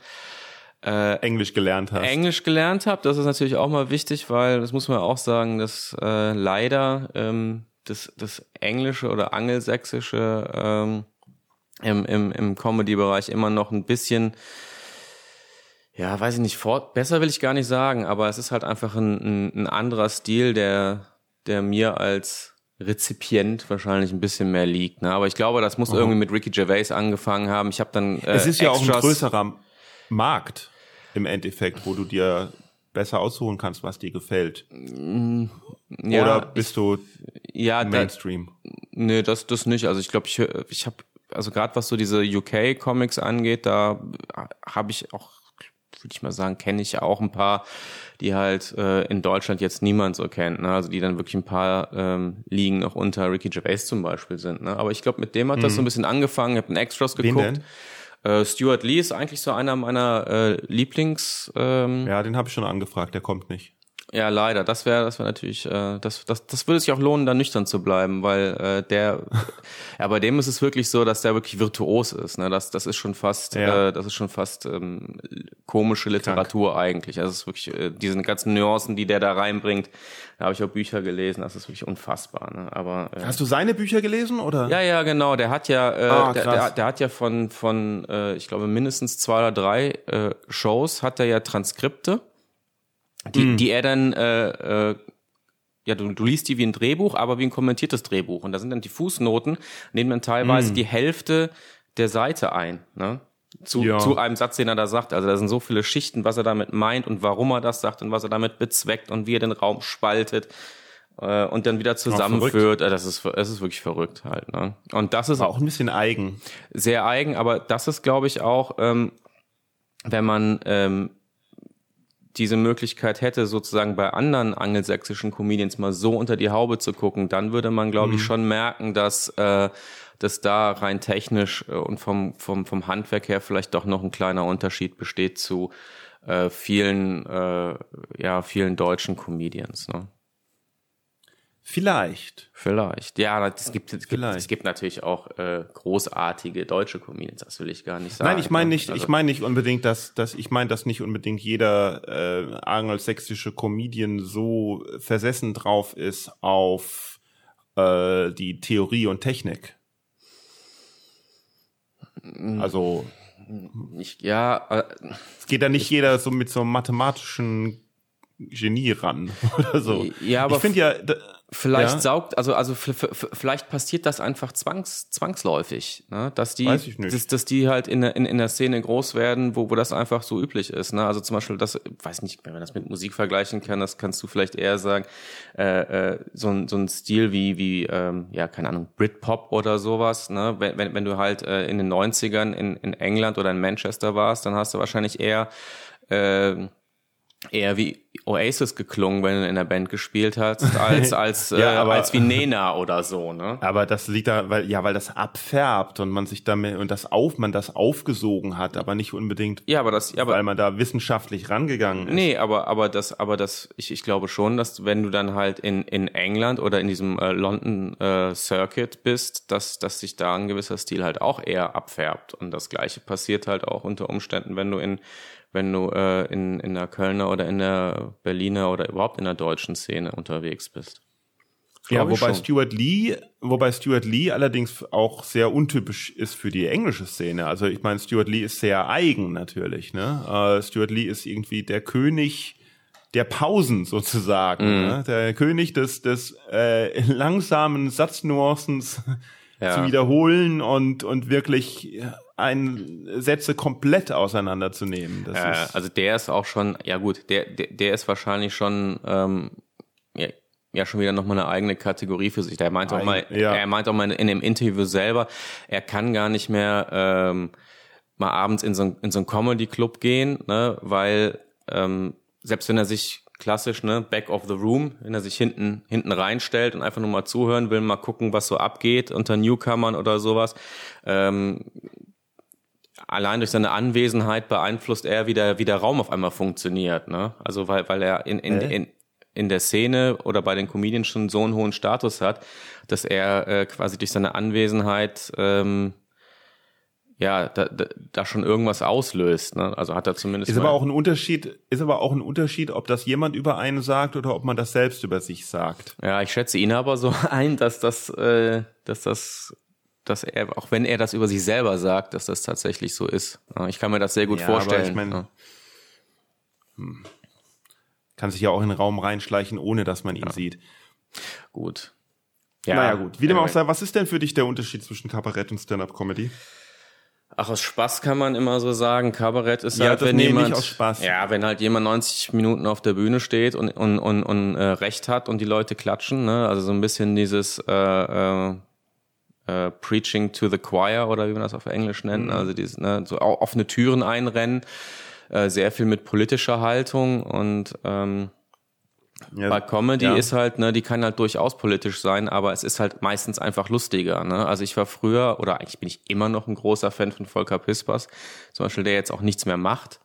[0.85, 2.03] äh, Englisch gelernt hast.
[2.03, 3.01] Englisch gelernt habe.
[3.03, 7.09] Das ist natürlich auch mal wichtig, weil das muss man auch sagen, dass äh, leider
[7.15, 11.05] ähm, das, das Englische oder Angelsächsische ähm,
[11.81, 14.33] im, im, im Comedy-Bereich immer noch ein bisschen
[15.95, 18.63] ja, weiß ich nicht, fort, besser will ich gar nicht sagen, aber es ist halt
[18.63, 21.07] einfach ein, ein, ein anderer Stil, der,
[21.47, 25.01] der mir als Rezipient wahrscheinlich ein bisschen mehr liegt.
[25.01, 25.11] Ne?
[25.11, 25.99] Aber ich glaube, das muss mhm.
[25.99, 27.69] irgendwie mit Ricky Gervais angefangen haben.
[27.69, 29.57] Ich habe dann äh, Es ist ja auch ein größerer
[30.09, 30.71] Markt
[31.13, 32.51] im Endeffekt, wo du dir
[32.91, 34.65] besser aussuchen kannst, was dir gefällt.
[34.71, 35.45] Mm,
[36.03, 36.97] ja, Oder bist du
[37.53, 38.51] ja, Mainstream?
[38.63, 39.85] Da, nee, das das nicht.
[39.87, 40.97] Also ich glaube, ich ich habe
[41.31, 44.01] also gerade was so diese UK Comics angeht, da
[44.65, 45.34] habe ich auch
[46.05, 47.65] würde ich mal sagen, kenne ich auch ein paar,
[48.21, 50.69] die halt äh, in Deutschland jetzt niemand so kennt, ne?
[50.69, 54.61] Also die dann wirklich ein paar ähm, Ligen noch unter Ricky Gervais zum Beispiel sind.
[54.61, 54.77] Ne?
[54.77, 55.63] Aber ich glaube, mit dem hat mhm.
[55.63, 56.53] das so ein bisschen angefangen.
[56.53, 57.59] Ich habe einen Extras geguckt.
[58.23, 61.51] Äh, Stuart Lee ist eigentlich so einer meiner äh, Lieblings.
[61.55, 63.74] Ähm, ja, den habe ich schon angefragt, der kommt nicht.
[64.15, 64.63] Ja, leider.
[64.63, 67.65] Das wäre, das wäre natürlich, äh, das, das, das würde sich auch lohnen, da nüchtern
[67.65, 69.19] zu bleiben, weil äh, der,
[69.99, 72.37] ja, bei dem ist es wirklich so, dass der wirklich virtuos ist.
[72.37, 72.49] Ne?
[72.49, 73.89] Das, das ist schon fast, ja.
[73.89, 75.17] äh, das ist schon fast ähm,
[75.65, 76.81] komische Literatur Krank.
[76.81, 77.19] eigentlich.
[77.19, 79.89] Also es ist wirklich äh, diese ganzen Nuancen, die der da reinbringt.
[80.39, 81.41] Da habe ich auch Bücher gelesen.
[81.41, 82.53] Das ist wirklich unfassbar.
[82.53, 82.67] Ne?
[82.71, 84.69] Aber äh, hast du seine Bücher gelesen oder?
[84.69, 85.35] Ja, ja, genau.
[85.35, 88.67] Der hat ja, äh, ah, der, der, der hat ja von von, äh, ich glaube
[88.67, 92.21] mindestens zwei oder drei äh, Shows hat er ja Transkripte
[93.33, 93.57] die, mhm.
[93.57, 94.95] die er dann, äh, äh,
[95.85, 98.43] ja, du, du liest die wie ein Drehbuch, aber wie ein kommentiertes Drehbuch.
[98.43, 99.57] Und da sind dann die Fußnoten,
[99.93, 100.75] nehmen dann teilweise mhm.
[100.75, 101.51] die Hälfte
[101.97, 103.21] der Seite ein, ne?
[103.63, 103.99] Zu, ja.
[103.99, 105.13] zu einem Satz, den er da sagt.
[105.13, 108.01] Also da sind so viele Schichten, was er damit meint und warum er das sagt
[108.01, 110.49] und was er damit bezweckt und wie er den Raum spaltet
[111.21, 112.81] äh, und dann wieder zusammenführt.
[112.81, 114.51] Oh, das ist das ist wirklich verrückt halt.
[114.51, 114.75] Ne?
[114.91, 116.41] Und das ist auch ein bisschen eigen.
[116.71, 119.13] Sehr eigen, aber das ist, glaube ich, auch, ähm,
[120.03, 121.11] wenn man ähm,
[122.37, 127.29] diese Möglichkeit hätte, sozusagen bei anderen angelsächsischen Comedians mal so unter die Haube zu gucken,
[127.29, 128.15] dann würde man, glaube mhm.
[128.15, 129.69] ich, schon merken, dass, äh,
[130.19, 134.11] dass da rein technisch äh, und vom, vom, vom Handwerk her vielleicht doch noch ein
[134.11, 135.71] kleiner Unterschied besteht zu
[136.25, 137.75] äh, vielen, äh,
[138.17, 139.87] ja, vielen deutschen Comedians.
[139.87, 140.07] Ne?
[141.67, 142.51] Vielleicht.
[142.53, 143.17] Vielleicht.
[143.17, 147.69] Ja, es gibt, es gibt, es gibt natürlich auch äh, großartige deutsche Comedians, das will
[147.69, 148.29] ich gar nicht sagen.
[148.29, 151.01] Nein, ich meine nicht, also, ich meine nicht unbedingt, dass, dass ich meine, dass nicht
[151.01, 157.19] unbedingt jeder äh, angelsächsische Comedian so versessen drauf ist auf
[157.75, 159.75] äh, die Theorie und Technik.
[162.59, 163.07] Also
[163.97, 164.83] ich, ja, äh,
[165.39, 167.81] es geht da nicht jeder so mit so einem mathematischen
[168.37, 170.05] Genie ran oder so.
[170.21, 170.93] Ja, aber ich finde ja
[171.51, 171.99] Vielleicht ja.
[171.99, 176.31] saugt, also also vielleicht passiert das einfach zwangs, zwangsläufig, ne?
[176.33, 176.65] dass die,
[176.97, 180.23] dass, dass die halt in, in, in der Szene groß werden, wo, wo das einfach
[180.23, 180.93] so üblich ist.
[180.93, 181.05] Ne?
[181.05, 184.23] Also zum Beispiel das, weiß nicht, wenn man das mit Musik vergleichen kann, das kannst
[184.23, 185.05] du vielleicht eher sagen,
[185.55, 189.77] äh, äh, so ein so ein Stil wie wie ähm, ja keine Ahnung Britpop oder
[189.77, 190.31] sowas.
[190.31, 190.55] Ne?
[190.57, 194.15] Wenn wenn, wenn du halt äh, in den 90ern in, in England oder in Manchester
[194.15, 195.49] warst, dann hast du wahrscheinlich eher
[196.09, 196.67] äh,
[197.51, 201.75] eher wie Oasis geklungen, wenn du in der Band gespielt hast, als als ja, äh,
[201.77, 203.57] aber, als wie Nena oder so, ne?
[203.61, 207.11] Aber das liegt da, weil ja, weil das abfärbt und man sich damit und das
[207.11, 210.57] auf, man das aufgesogen hat, aber nicht unbedingt, ja, aber das, ja, aber, weil man
[210.57, 212.13] da wissenschaftlich rangegangen ist.
[212.13, 215.59] Nee, aber aber das, aber das, ich, ich glaube schon, dass wenn du dann halt
[215.59, 220.35] in in England oder in diesem äh, London äh, Circuit bist, dass dass sich da
[220.35, 224.55] ein gewisser Stil halt auch eher abfärbt und das Gleiche passiert halt auch unter Umständen,
[224.55, 224.99] wenn du in
[225.55, 229.33] wenn du äh, in, in der Kölner oder in der Berliner oder überhaupt in der
[229.33, 231.01] deutschen Szene unterwegs bist.
[231.89, 237.05] Ja, wobei Stuart Lee, wobei Stuart Lee allerdings auch sehr untypisch ist für die englische
[237.05, 237.45] Szene.
[237.45, 239.93] Also ich meine, Stuart Lee ist sehr eigen natürlich.
[239.93, 240.23] Ne?
[240.27, 242.55] Uh, Stuart Lee ist irgendwie der König
[243.13, 244.87] der Pausen sozusagen, mm.
[244.87, 245.03] ne?
[245.07, 249.01] der König des des äh, langsamen Satznuancens
[249.61, 249.75] ja.
[249.75, 252.01] zu wiederholen und und wirklich
[252.37, 255.25] ein Sätze komplett auseinanderzunehmen.
[255.25, 258.53] Das äh, ist also der ist auch schon, ja gut, der, der, der ist wahrscheinlich
[258.53, 259.51] schon ähm,
[260.15, 260.27] ja,
[260.73, 262.57] ja schon wieder nochmal eine eigene Kategorie für sich.
[262.57, 263.55] Der meint auch mal, ja.
[263.55, 265.27] er meint auch mal in dem Interview selber,
[265.67, 267.51] er kann gar nicht mehr ähm,
[268.17, 272.77] mal abends in so, ein, in so einen Comedy-Club gehen, ne, weil ähm, selbst wenn
[272.77, 276.81] er sich klassisch, ne, back of the room, wenn er sich hinten, hinten reinstellt und
[276.81, 280.55] einfach nur mal zuhören will, mal gucken, was so abgeht unter Newcomern oder sowas,
[281.05, 281.65] ähm,
[283.07, 287.07] allein durch seine Anwesenheit beeinflusst er, wie der, wie der Raum auf einmal funktioniert.
[287.07, 287.33] Ne?
[287.43, 288.87] Also weil, weil er in, in, in,
[289.33, 292.45] in der Szene oder bei den Comedians schon so einen hohen Status hat,
[292.87, 295.93] dass er äh, quasi durch seine Anwesenheit ähm,
[297.17, 299.55] ja, da, da, da schon irgendwas auslöst.
[299.55, 299.77] Ne?
[299.77, 300.51] Also hat er zumindest.
[300.51, 303.81] Ist aber auch ein Unterschied, ist aber auch ein Unterschied, ob das jemand über einen
[303.81, 305.95] sagt oder ob man das selbst über sich sagt.
[306.03, 309.55] Ja, ich schätze ihn aber so ein, dass das, äh, dass das
[310.05, 313.39] dass er, auch wenn er das über sich selber sagt, dass das tatsächlich so ist.
[313.67, 314.81] Ich kann mir das sehr gut ja, vorstellen.
[314.81, 315.27] Aber ich mein, ja.
[316.77, 317.05] hm.
[318.15, 320.31] Kann sich ja auch in den Raum reinschleichen, ohne dass man ihn ja.
[320.31, 320.57] sieht.
[321.51, 321.93] Gut.
[322.65, 325.09] Ja, naja gut, wie dem auch sei, was ist denn für dich der Unterschied zwischen
[325.09, 326.31] Kabarett und Stand-Up-Comedy?
[327.37, 329.11] Ach, aus Spaß kann man immer so sagen.
[329.11, 331.03] Kabarett ist ja, halt, wenn jemand, aus Spaß.
[331.03, 334.63] ja, wenn halt jemand 90 Minuten auf der Bühne steht und und und, und äh,
[334.63, 336.47] Recht hat und die Leute klatschen, ne?
[336.47, 338.55] Also so ein bisschen dieses äh, äh,
[339.47, 342.31] äh, Preaching to the Choir oder wie man das auf Englisch nennt, mhm.
[342.31, 344.61] also dieses ne, so offene Türen einrennen,
[345.29, 348.29] äh, sehr viel mit politischer Haltung und ähm,
[349.35, 350.15] ja, Bei Comedy ja.
[350.15, 353.69] ist halt, ne, die kann halt durchaus politisch sein, aber es ist halt meistens einfach
[353.69, 354.23] lustiger.
[354.25, 354.45] Ne?
[354.45, 357.57] Also ich war früher, oder eigentlich bin ich immer noch ein großer Fan von Volker
[357.57, 358.07] Pispers,
[358.51, 360.01] zum Beispiel, der jetzt auch nichts mehr macht,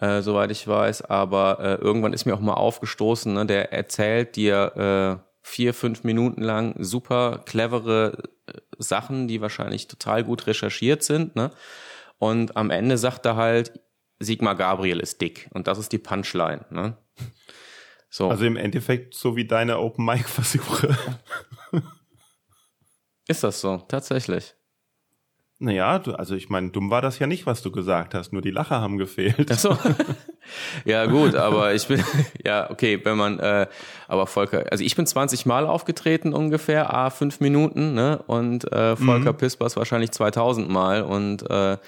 [0.00, 4.34] äh, soweit ich weiß, aber äh, irgendwann ist mir auch mal aufgestoßen, ne, der erzählt
[4.34, 11.02] dir äh, vier, fünf Minuten lang super clevere äh, Sachen, die wahrscheinlich total gut recherchiert
[11.02, 11.50] sind, ne?
[12.18, 13.80] Und am Ende sagt er halt,
[14.20, 15.50] Sigmar Gabriel ist dick.
[15.52, 16.96] Und das ist die Punchline, ne?
[18.08, 18.30] So.
[18.30, 20.96] Also im Endeffekt so wie deine Open Mic Versuche.
[23.28, 23.78] Ist das so?
[23.88, 24.54] Tatsächlich.
[25.58, 28.42] Naja, du, also ich meine, dumm war das ja nicht, was du gesagt hast, nur
[28.42, 29.50] die Lacher haben gefehlt.
[29.50, 29.78] Ach so.
[30.84, 32.02] ja, gut, aber ich bin,
[32.44, 33.66] ja, okay, wenn man, äh,
[34.08, 38.96] aber Volker, also ich bin 20 Mal aufgetreten ungefähr, a fünf Minuten, ne, und äh,
[38.96, 39.36] Volker mhm.
[39.36, 41.78] Pispers wahrscheinlich 2000 Mal und äh,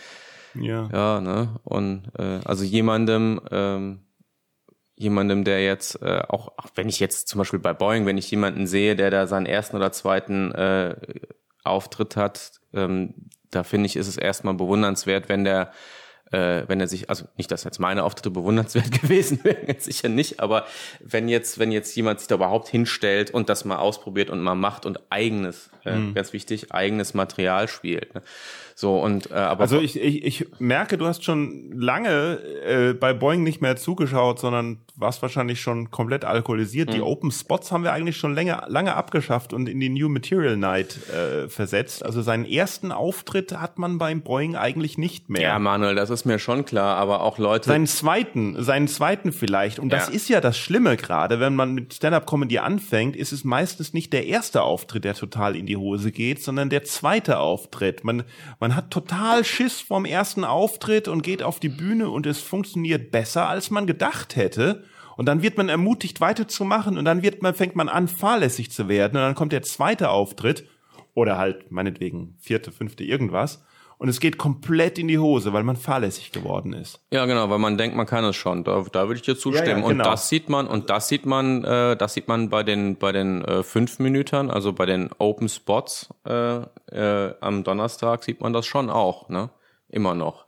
[0.54, 4.00] ja, ja ne, und äh, also jemandem, ähm,
[4.96, 8.30] jemandem, der jetzt äh, auch, auch wenn ich jetzt zum Beispiel bei Boeing, wenn ich
[8.30, 10.94] jemanden sehe, der da seinen ersten oder zweiten äh,
[11.64, 13.14] Auftritt hat, ähm,
[13.50, 15.72] da finde ich, ist es erstmal bewundernswert, wenn der
[16.34, 20.40] äh, wenn er sich, also nicht, dass jetzt meine Auftritte bewundernswert gewesen wären, sicher nicht,
[20.40, 20.66] aber
[21.00, 24.56] wenn jetzt, wenn jetzt jemand sich da überhaupt hinstellt und das mal ausprobiert und mal
[24.56, 26.14] macht und eigenes, äh, mhm.
[26.14, 28.14] ganz wichtig, eigenes Material spielt.
[28.14, 28.22] Ne?
[28.76, 33.12] So und äh, aber also ich, ich, ich merke, du hast schon lange äh, bei
[33.12, 36.90] Boeing nicht mehr zugeschaut, sondern warst wahrscheinlich schon komplett alkoholisiert.
[36.90, 36.94] Mhm.
[36.94, 40.56] Die Open Spots haben wir eigentlich schon länger lange abgeschafft und in die New Material
[40.56, 42.04] Night äh, versetzt.
[42.04, 45.42] Also seinen ersten Auftritt hat man beim Boeing eigentlich nicht mehr.
[45.42, 47.68] Ja, Manuel, das ist mir schon klar, aber auch Leute.
[47.68, 49.78] Seinen zweiten, seinen zweiten vielleicht.
[49.78, 50.14] Und das ja.
[50.14, 54.12] ist ja das Schlimme gerade, wenn man mit Stand-up Comedy anfängt, ist es meistens nicht
[54.12, 58.02] der erste Auftritt, der total in die Hose geht, sondern der zweite Auftritt.
[58.02, 58.24] Man
[58.63, 63.10] man hat total Schiss vom ersten Auftritt und geht auf die Bühne und es funktioniert
[63.10, 64.84] besser, als man gedacht hätte.
[65.16, 68.88] Und dann wird man ermutigt weiterzumachen und dann wird man, fängt man an, fahrlässig zu
[68.88, 69.16] werden.
[69.16, 70.68] Und dann kommt der zweite Auftritt
[71.14, 73.64] oder halt meinetwegen vierte, fünfte irgendwas
[73.98, 77.00] und es geht komplett in die Hose, weil man fahrlässig geworden ist.
[77.10, 78.64] Ja, genau, weil man denkt, man kann es schon.
[78.64, 79.66] Da, da würde ich dir zustimmen.
[79.66, 79.88] Ja, ja, genau.
[79.88, 83.12] Und das sieht man und das sieht man, äh, das sieht man bei den bei
[83.12, 88.52] den äh, fünf Minütern, also bei den Open Spots äh, äh, am Donnerstag sieht man
[88.52, 89.50] das schon auch, ne?
[89.88, 90.46] Immer noch.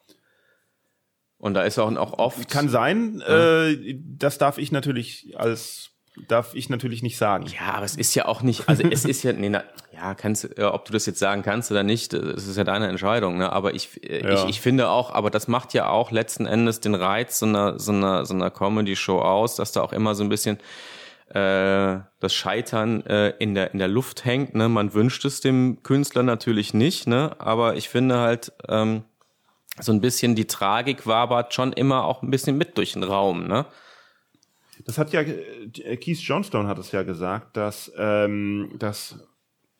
[1.38, 2.50] Und da ist auch, auch oft.
[2.50, 3.66] Kann sein, ja.
[3.66, 5.95] äh, das darf ich natürlich als
[6.28, 7.46] darf ich natürlich nicht sagen.
[7.46, 10.58] Ja, aber es ist ja auch nicht, also es ist ja, nee, na, ja, kannst,
[10.58, 13.52] äh, ob du das jetzt sagen kannst oder nicht, das ist ja deine Entscheidung, ne?
[13.52, 14.34] Aber ich, äh, ja.
[14.34, 17.78] ich, ich finde auch, aber das macht ja auch letzten Endes den Reiz so einer,
[17.78, 20.58] so einer, so einer Comedy-Show aus, dass da auch immer so ein bisschen
[21.28, 24.54] äh, das Scheitern äh, in der in der Luft hängt.
[24.54, 24.68] Ne?
[24.68, 27.34] Man wünscht es dem Künstler natürlich nicht, ne?
[27.38, 29.04] Aber ich finde halt ähm,
[29.80, 33.46] so ein bisschen die Tragik wabert schon immer auch ein bisschen mit durch den Raum,
[33.46, 33.66] ne?
[34.86, 39.18] Das hat ja, äh, Keith Johnstone hat es ja gesagt, dass, ähm, dass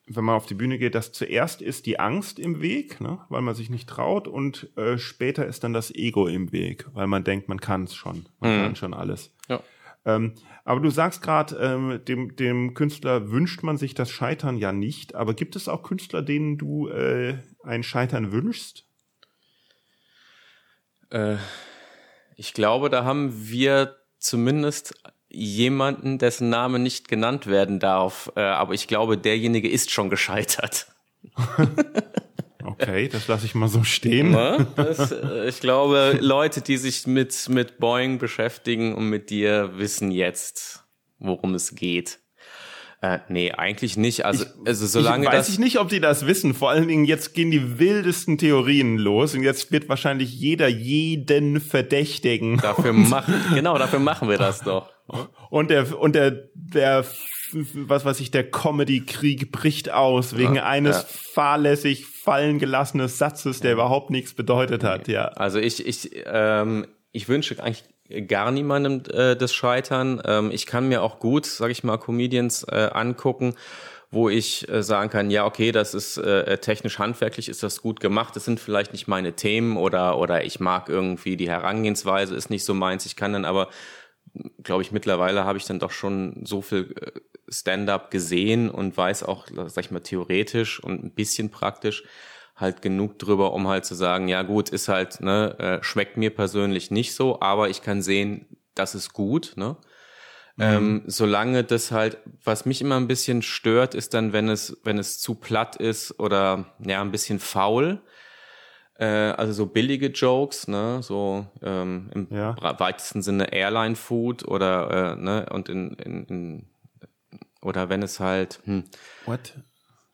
[0.05, 3.41] wenn man auf die Bühne geht, dass zuerst ist die Angst im Weg, ne, weil
[3.41, 7.23] man sich nicht traut und äh, später ist dann das Ego im Weg, weil man
[7.23, 8.63] denkt, man kann es schon, man mhm.
[8.63, 9.33] kann schon alles.
[9.47, 9.61] Ja.
[10.05, 10.33] Ähm,
[10.65, 15.15] aber du sagst gerade, ähm, dem, dem Künstler wünscht man sich das Scheitern ja nicht,
[15.15, 18.85] aber gibt es auch Künstler, denen du äh, ein Scheitern wünschst?
[21.11, 21.37] Äh,
[22.35, 24.93] ich glaube, da haben wir zumindest
[25.29, 28.31] jemanden, dessen Name nicht genannt werden darf.
[28.35, 30.87] Äh, aber ich glaube, derjenige ist schon gescheitert.
[32.63, 34.33] okay, das lasse ich mal so stehen.
[34.75, 40.11] Das, äh, ich glaube, Leute, die sich mit, mit Boeing beschäftigen und mit dir, wissen
[40.11, 40.83] jetzt,
[41.19, 42.19] worum es geht.
[42.99, 44.25] Äh, nee, eigentlich nicht.
[44.25, 46.55] Also, ich, also solange ich weiß das ich nicht, ob die das wissen.
[46.55, 51.61] Vor allen Dingen jetzt gehen die wildesten Theorien los und jetzt wird wahrscheinlich jeder jeden
[51.61, 52.57] verdächtigen.
[52.57, 54.89] Dafür machen, genau, dafür machen wir das doch.
[55.51, 57.05] Und der und der der
[57.73, 61.05] was weiß ich, der Comedy-Krieg bricht aus wegen ja, eines ja.
[61.33, 65.07] fahrlässig fallen gelassenen Satzes, der überhaupt nichts bedeutet hat.
[65.07, 65.25] Ja.
[65.29, 67.83] Also ich ich ähm, ich wünsche eigentlich
[68.27, 70.21] gar niemandem äh, das Scheitern.
[70.25, 73.55] Ähm, ich kann mir auch gut, sag ich mal, Comedians äh, angucken,
[74.09, 77.99] wo ich äh, sagen kann, ja, okay, das ist äh, technisch handwerklich, ist das gut
[77.99, 82.49] gemacht, das sind vielleicht nicht meine Themen oder, oder ich mag irgendwie die Herangehensweise, ist
[82.49, 83.05] nicht so meins.
[83.05, 83.69] Ich kann dann aber
[84.63, 89.23] glaube ich, mittlerweile habe ich dann doch schon so viel äh, Stand-up gesehen und weiß
[89.23, 92.03] auch, sag ich mal, theoretisch und ein bisschen praktisch
[92.57, 96.31] halt genug drüber, um halt zu sagen, ja gut, ist halt, ne, äh, schmeckt mir
[96.31, 99.77] persönlich nicht so, aber ich kann sehen, das ist gut, ne?
[100.57, 100.63] Mhm.
[100.63, 104.97] Ähm, solange das halt, was mich immer ein bisschen stört, ist dann, wenn es, wenn
[104.97, 108.01] es zu platt ist oder ja, ein bisschen faul.
[108.95, 112.55] Äh, also so billige Jokes, ne, so ähm, im ja.
[112.79, 116.65] weitesten Sinne Airline-Food oder äh, ne, und in, in, in
[117.61, 118.85] oder wenn es halt hm,
[119.27, 119.53] What?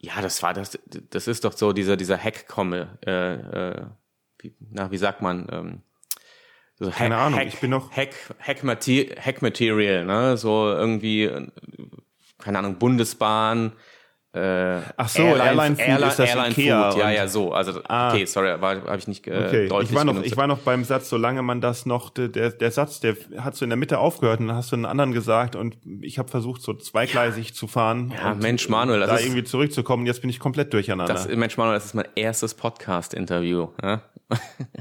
[0.04, 0.78] Ja, das war das.
[1.10, 3.00] Das ist doch so dieser dieser Hack-Komme.
[3.06, 3.86] Äh, äh,
[4.40, 5.48] wie, na, wie sagt man?
[5.50, 5.82] Ähm,
[6.76, 7.40] so Keine Hack, Ahnung.
[7.40, 10.36] Hack, ich bin noch Hack Hack, Material, Hack Material, ne?
[10.36, 11.32] So irgendwie
[12.38, 13.72] keine Ahnung Bundesbahn
[14.34, 17.54] äh, Ach so, Airline, Airline Food Airline, ist das Airline Ikea Food, ja, ja, so.
[17.54, 18.10] Also, ah.
[18.10, 19.68] okay, sorry, habe ich nicht äh, okay.
[19.68, 22.72] deutlich ich war noch, Ich war noch beim Satz, solange man das noch, der, der
[22.72, 25.56] Satz, der hat so in der Mitte aufgehört und dann hast du einen anderen gesagt
[25.56, 27.54] und ich habe versucht, so zweigleisig ja.
[27.54, 28.12] zu fahren.
[28.18, 30.08] Ja, Mensch, Manuel, das da ist, irgendwie zurückzukommen.
[30.08, 31.14] Jetzt bin ich komplett durcheinander.
[31.14, 33.68] Das, Mensch, Manuel, das ist mein erstes Podcast-Interview.
[33.84, 34.02] Ja?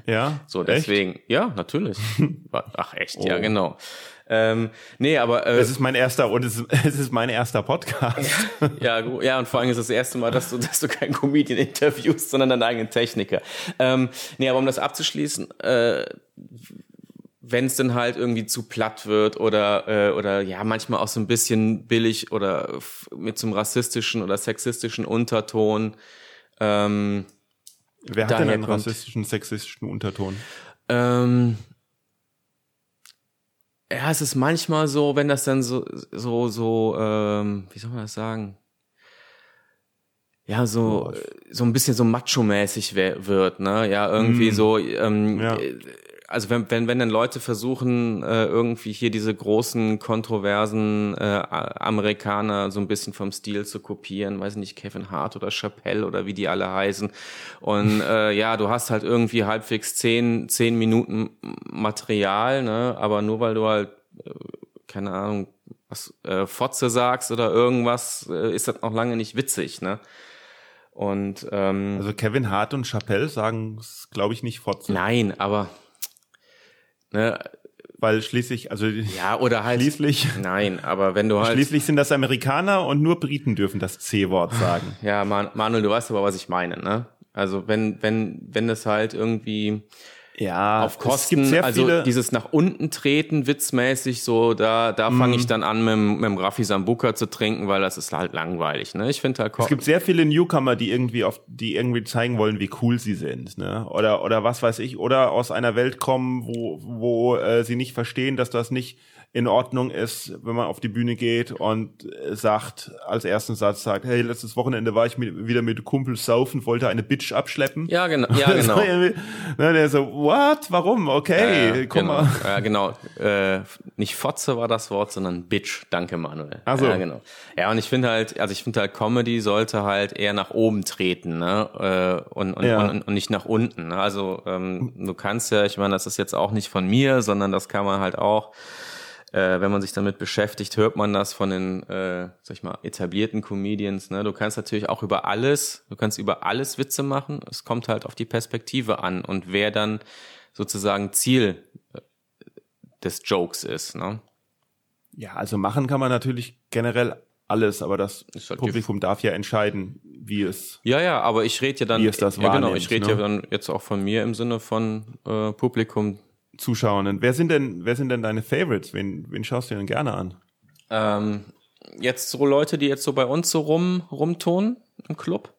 [0.06, 0.40] ja?
[0.46, 1.24] so, deswegen, echt?
[1.28, 1.98] ja, natürlich.
[2.52, 3.26] Ach, echt, oh.
[3.26, 3.76] ja, genau.
[4.34, 7.62] Ähm, nee, aber äh, es ist mein erster und es ist, es ist mein erster
[7.62, 8.30] Podcast.
[8.80, 11.12] ja, ja, und vor allem ist es das erste Mal, dass du, dass du keinen
[11.12, 13.42] Comedian interviewst, sondern deinen eigenen Techniker.
[13.78, 16.06] Ähm, nee, aber um das abzuschließen, äh,
[17.42, 21.20] wenn es dann halt irgendwie zu platt wird oder äh, oder ja manchmal auch so
[21.20, 22.78] ein bisschen billig oder
[23.14, 25.94] mit so einem rassistischen oder sexistischen Unterton.
[26.58, 27.26] Ähm,
[28.04, 30.36] Wer hat denn einen rassistischen, sexistischen Unterton?
[30.88, 31.58] Ähm,
[33.92, 38.00] ja, es ist manchmal so, wenn das dann so, so, so, ähm, wie soll man
[38.00, 38.56] das sagen?
[40.44, 41.12] Ja, so,
[41.50, 43.88] so ein bisschen so macho-mäßig wird, ne?
[43.88, 44.54] Ja, irgendwie mm.
[44.54, 45.56] so, ähm, ja.
[46.32, 52.70] Also wenn, wenn, wenn dann Leute versuchen, äh, irgendwie hier diese großen, kontroversen äh, Amerikaner
[52.70, 56.34] so ein bisschen vom Stil zu kopieren, weiß nicht, Kevin Hart oder Chappelle oder wie
[56.34, 57.12] die alle heißen.
[57.60, 61.30] Und äh, ja, du hast halt irgendwie halbwegs zehn, zehn Minuten
[61.70, 62.96] Material, ne?
[62.98, 63.90] Aber nur weil du halt,
[64.24, 64.30] äh,
[64.86, 65.48] keine Ahnung,
[65.88, 70.00] was äh, Fotze sagst oder irgendwas, äh, ist das noch lange nicht witzig, ne?
[70.92, 74.92] Und ähm, also Kevin Hart und Chappelle sagen es, glaube ich, nicht Fotze.
[74.92, 75.70] Nein, aber
[77.12, 77.38] Ne?
[77.98, 80.26] Weil schließlich, also ja oder halt schließlich.
[80.42, 84.54] Nein, aber wenn du halt schließlich sind das Amerikaner und nur Briten dürfen das C-Wort
[84.54, 84.96] sagen.
[85.02, 87.06] Ja, Man Manuel, du weißt aber, was ich meine, ne?
[87.32, 89.82] Also wenn wenn wenn es halt irgendwie
[90.38, 95.18] ja, auf Kosten, also dieses nach unten treten, witzmäßig, so, da, da mm.
[95.18, 98.32] fange ich dann an, mit, mit dem Raffi Sambuka zu trinken, weil das ist halt
[98.32, 99.10] langweilig, ne?
[99.10, 102.60] Ich finde halt Es gibt sehr viele Newcomer, die irgendwie auf, die irgendwie zeigen wollen,
[102.60, 103.86] wie cool sie sind, ne?
[103.88, 107.92] Oder, oder was weiß ich, oder aus einer Welt kommen, wo, wo äh, sie nicht
[107.92, 108.98] verstehen, dass das nicht
[109.34, 114.04] in Ordnung ist, wenn man auf die Bühne geht und sagt, als ersten Satz sagt,
[114.04, 117.86] hey, letztes Wochenende war ich mit, wieder mit Kumpels saufen, wollte eine Bitch abschleppen.
[117.86, 118.28] Ja, genau.
[118.34, 118.76] Ja, genau.
[118.76, 119.14] ne,
[119.56, 120.66] der so, what?
[120.68, 121.08] Warum?
[121.08, 122.22] Okay, äh, komm genau.
[122.22, 122.28] mal.
[122.44, 122.92] Ja, genau.
[123.18, 123.60] Äh,
[123.96, 125.84] nicht Fotze war das Wort, sondern Bitch.
[125.88, 126.60] Danke, Manuel.
[126.66, 126.84] Ach so.
[126.84, 127.22] Ja, genau.
[127.56, 130.84] Ja, und ich finde halt, also ich finde halt, Comedy sollte halt eher nach oben
[130.84, 132.24] treten, ne?
[132.28, 132.86] Äh, und, und, ja.
[132.86, 133.88] und, und nicht nach unten.
[133.88, 133.96] Ne?
[133.96, 137.50] Also ähm, du kannst ja, ich meine, das ist jetzt auch nicht von mir, sondern
[137.50, 138.52] das kann man halt auch
[139.32, 142.78] äh, wenn man sich damit beschäftigt, hört man das von den, äh, sag ich mal,
[142.82, 144.10] etablierten Comedians.
[144.10, 144.22] Ne?
[144.24, 147.40] Du kannst natürlich auch über alles, du kannst über alles Witze machen.
[147.50, 150.00] Es kommt halt auf die Perspektive an und wer dann
[150.52, 151.62] sozusagen Ziel
[151.94, 152.00] äh,
[153.02, 153.96] des Jokes ist.
[153.96, 154.20] Ne?
[155.12, 157.16] Ja, also machen kann man natürlich generell
[157.48, 160.80] alles, aber das halt Publikum darf ja entscheiden, wie es.
[160.84, 162.02] Ja, ja, aber ich rede ja dann.
[162.02, 163.12] Wie es das ja, genau, ich rede ne?
[163.12, 166.18] ja dann jetzt auch von mir im Sinne von äh, Publikum,
[166.58, 167.22] Zuschauern.
[167.22, 168.92] Wer sind denn, wer sind denn deine Favorites?
[168.92, 170.34] Wen, wen schaust du denn gerne an?
[170.90, 171.44] Ähm,
[171.98, 174.76] jetzt so Leute, die jetzt so bei uns so rum, rumtun
[175.08, 175.54] im Club?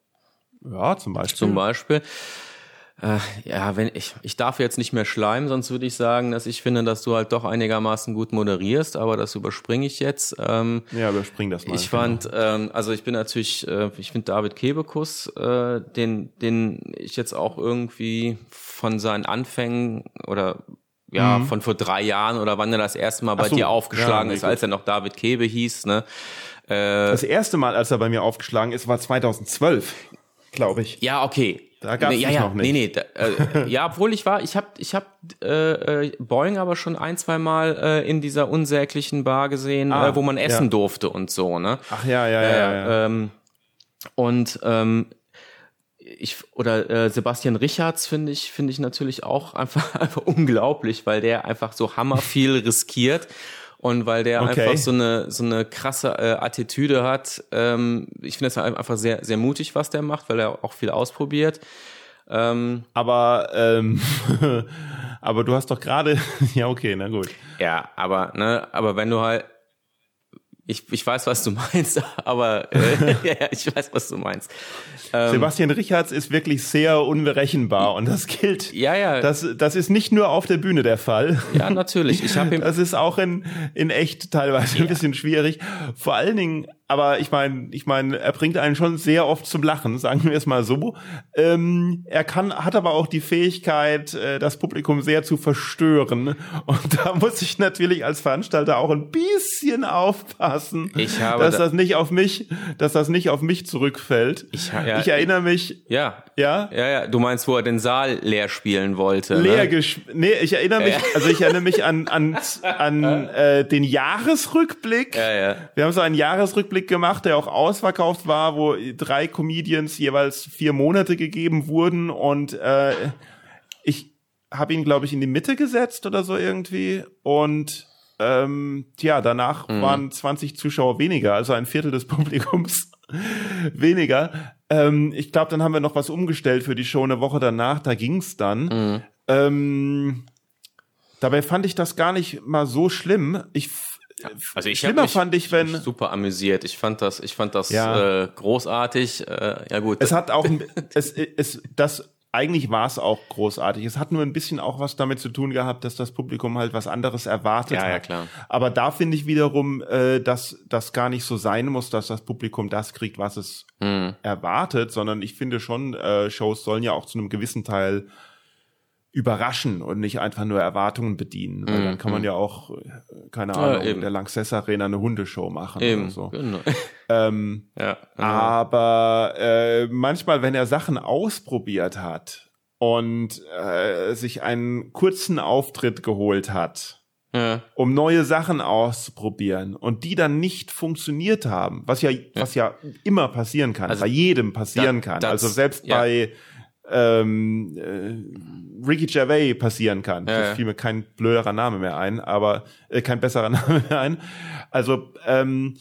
[0.64, 1.38] Ja, zum Beispiel.
[1.38, 2.02] Zum Beispiel.
[3.02, 6.46] Äh, ja, wenn ich, ich darf jetzt nicht mehr schleimen, sonst würde ich sagen, dass
[6.46, 10.36] ich finde, dass du halt doch einigermaßen gut moderierst, aber das überspringe ich jetzt.
[10.40, 11.76] Ähm, ja, überspring das mal.
[11.76, 12.38] Ich fand, genau.
[12.38, 17.34] ähm, also ich bin natürlich, äh, ich finde David Kebekus, äh, den, den ich jetzt
[17.34, 20.64] auch irgendwie von seinen Anfängen oder
[21.14, 21.46] ja, mhm.
[21.46, 24.36] von vor drei Jahren oder wann er das erste Mal bei so, dir aufgeschlagen ja,
[24.36, 26.04] ist, als er noch David Kebe hieß, ne?
[26.68, 29.94] Äh, das erste Mal, als er bei mir aufgeschlagen ist, war 2012,
[30.52, 31.02] glaube ich.
[31.02, 31.70] Ja, okay.
[31.84, 32.72] Da gab's nee, ja, ja, noch nicht.
[32.72, 35.06] Nee, nee, da, äh, ja, obwohl ich war, ich habe ich hab,
[35.44, 40.08] äh, äh, Boeing aber schon ein, zwei Mal äh, in dieser unsäglichen Bar gesehen, ah,
[40.08, 40.70] äh, wo man essen ja.
[40.70, 41.80] durfte und so, ne?
[41.90, 42.50] Ach ja, ja, ja.
[42.52, 43.06] ja, ja.
[43.06, 43.32] Ähm,
[44.16, 45.08] und ähm,
[46.20, 51.22] ich oder äh, Sebastian Richards finde ich finde ich natürlich auch einfach einfach unglaublich, weil
[51.22, 53.28] der einfach so hammer viel riskiert
[53.78, 54.68] Und weil der Okay.
[54.68, 59.24] einfach so eine so eine krasse äh, Attitüde hat, ähm, ich finde das einfach sehr
[59.26, 61.60] sehr mutig, was der macht, weil er auch viel ausprobiert.
[62.30, 64.00] Ähm, Aber, ähm,
[65.22, 66.18] aber du hast doch gerade,
[66.56, 67.30] ja, okay, na gut.
[67.60, 69.44] ja, aber ne, aber wenn du halt
[70.66, 74.50] ich, ich weiß, was du meinst, aber äh, ja, ich weiß, was du meinst.
[75.12, 78.74] Ähm, Sebastian Richards ist wirklich sehr unberechenbar und das gilt.
[78.74, 79.20] Ja, ja.
[79.20, 81.42] Das, das ist nicht nur auf der Bühne der Fall.
[81.54, 82.24] ja, natürlich.
[82.24, 85.60] Ich habe ihm Das ist auch in, in echt teilweise ein bisschen schwierig.
[85.96, 89.64] Vor allen Dingen, aber ich meine, ich meine, er bringt einen schon sehr oft zum
[89.64, 90.96] Lachen, sagen wir es mal so.
[91.36, 96.36] Ähm, er kann, hat aber auch die Fähigkeit, äh, das Publikum sehr zu verstören.
[96.66, 101.64] Und da muss ich natürlich als Veranstalter auch ein bisschen aufpassen, Ich habe dass da-
[101.66, 104.46] das nicht auf mich, dass das nicht auf mich zurückfällt.
[104.52, 107.08] Ich ja, ich erinnere mich, ja, ja, ja, ja.
[107.08, 109.36] Du meinst, wo er den Saal leer spielen wollte?
[109.36, 109.70] leer ne?
[109.70, 115.16] gesch Nee, ich erinnere mich, also ich erinnere mich an, an, an äh, den Jahresrückblick.
[115.16, 115.56] Ja, ja.
[115.76, 120.74] Wir haben so einen Jahresrückblick gemacht, der auch ausverkauft war, wo drei Comedians jeweils vier
[120.74, 122.94] Monate gegeben wurden und äh,
[123.84, 124.14] ich
[124.52, 127.88] habe ihn, glaube ich, in die Mitte gesetzt oder so irgendwie und
[128.20, 129.82] ähm, tja, danach Mhm.
[129.82, 132.92] waren 20 Zuschauer weniger, also ein Viertel des Publikums
[133.74, 134.54] weniger.
[134.74, 137.80] Ähm, ich glaube, dann haben wir noch was umgestellt für die Show eine Woche danach,
[137.80, 138.64] da ging's dann.
[138.66, 139.04] Mhm.
[139.28, 140.26] Ähm,
[141.20, 143.44] dabei fand ich das gar nicht mal so schlimm.
[143.54, 143.70] Ich
[144.56, 146.64] Also ich schlimmer mich fand ich, wenn super amüsiert.
[146.64, 148.24] Ich fand das, ich fand das Ja.
[148.24, 149.28] äh, großartig.
[149.28, 149.98] Äh, ja gut.
[150.02, 150.64] es hat auch ein-
[150.94, 153.86] es, es das eigentlich war es auch großartig.
[153.86, 156.74] Es hat nur ein bisschen auch was damit zu tun gehabt, dass das Publikum halt
[156.74, 157.90] was anderes erwartet Ja, hat.
[157.92, 158.28] ja, klar.
[158.50, 162.22] Aber da finde ich wiederum, äh, dass das gar nicht so sein muss, dass das
[162.26, 164.16] Publikum das kriegt, was es Hm.
[164.24, 168.08] erwartet, sondern ich finde schon, äh, Shows sollen ja auch zu einem gewissen Teil
[169.16, 171.68] überraschen und nicht einfach nur Erwartungen bedienen.
[171.68, 173.88] Weil dann kann man ja auch, äh, keine Ahnung, in Mhm.
[173.92, 174.02] eben.
[174.02, 176.02] der Lanxess Arena eine Hundeshow machen Eben.
[176.04, 176.30] oder so.
[176.30, 176.60] Genau.
[177.10, 177.98] Ähm, ja.
[178.18, 182.50] aber äh, manchmal, wenn er Sachen ausprobiert hat
[182.80, 187.04] und äh, sich einen kurzen Auftritt geholt hat,
[187.36, 187.62] ja.
[187.76, 193.28] um neue Sachen auszuprobieren und die dann nicht funktioniert haben, was ja, was ja immer
[193.28, 195.24] passieren kann, Also, bei jedem passieren da- kann.
[195.26, 195.98] also selbst ja.
[196.00, 196.32] bei
[196.90, 200.28] ähm, äh, Ricky Gervais passieren kann.
[200.28, 204.00] Ja, Das fiel mir kein blöderer Name mehr ein, aber äh, kein besserer Name mehr
[204.00, 204.18] ein.
[204.72, 205.76] Also ähm,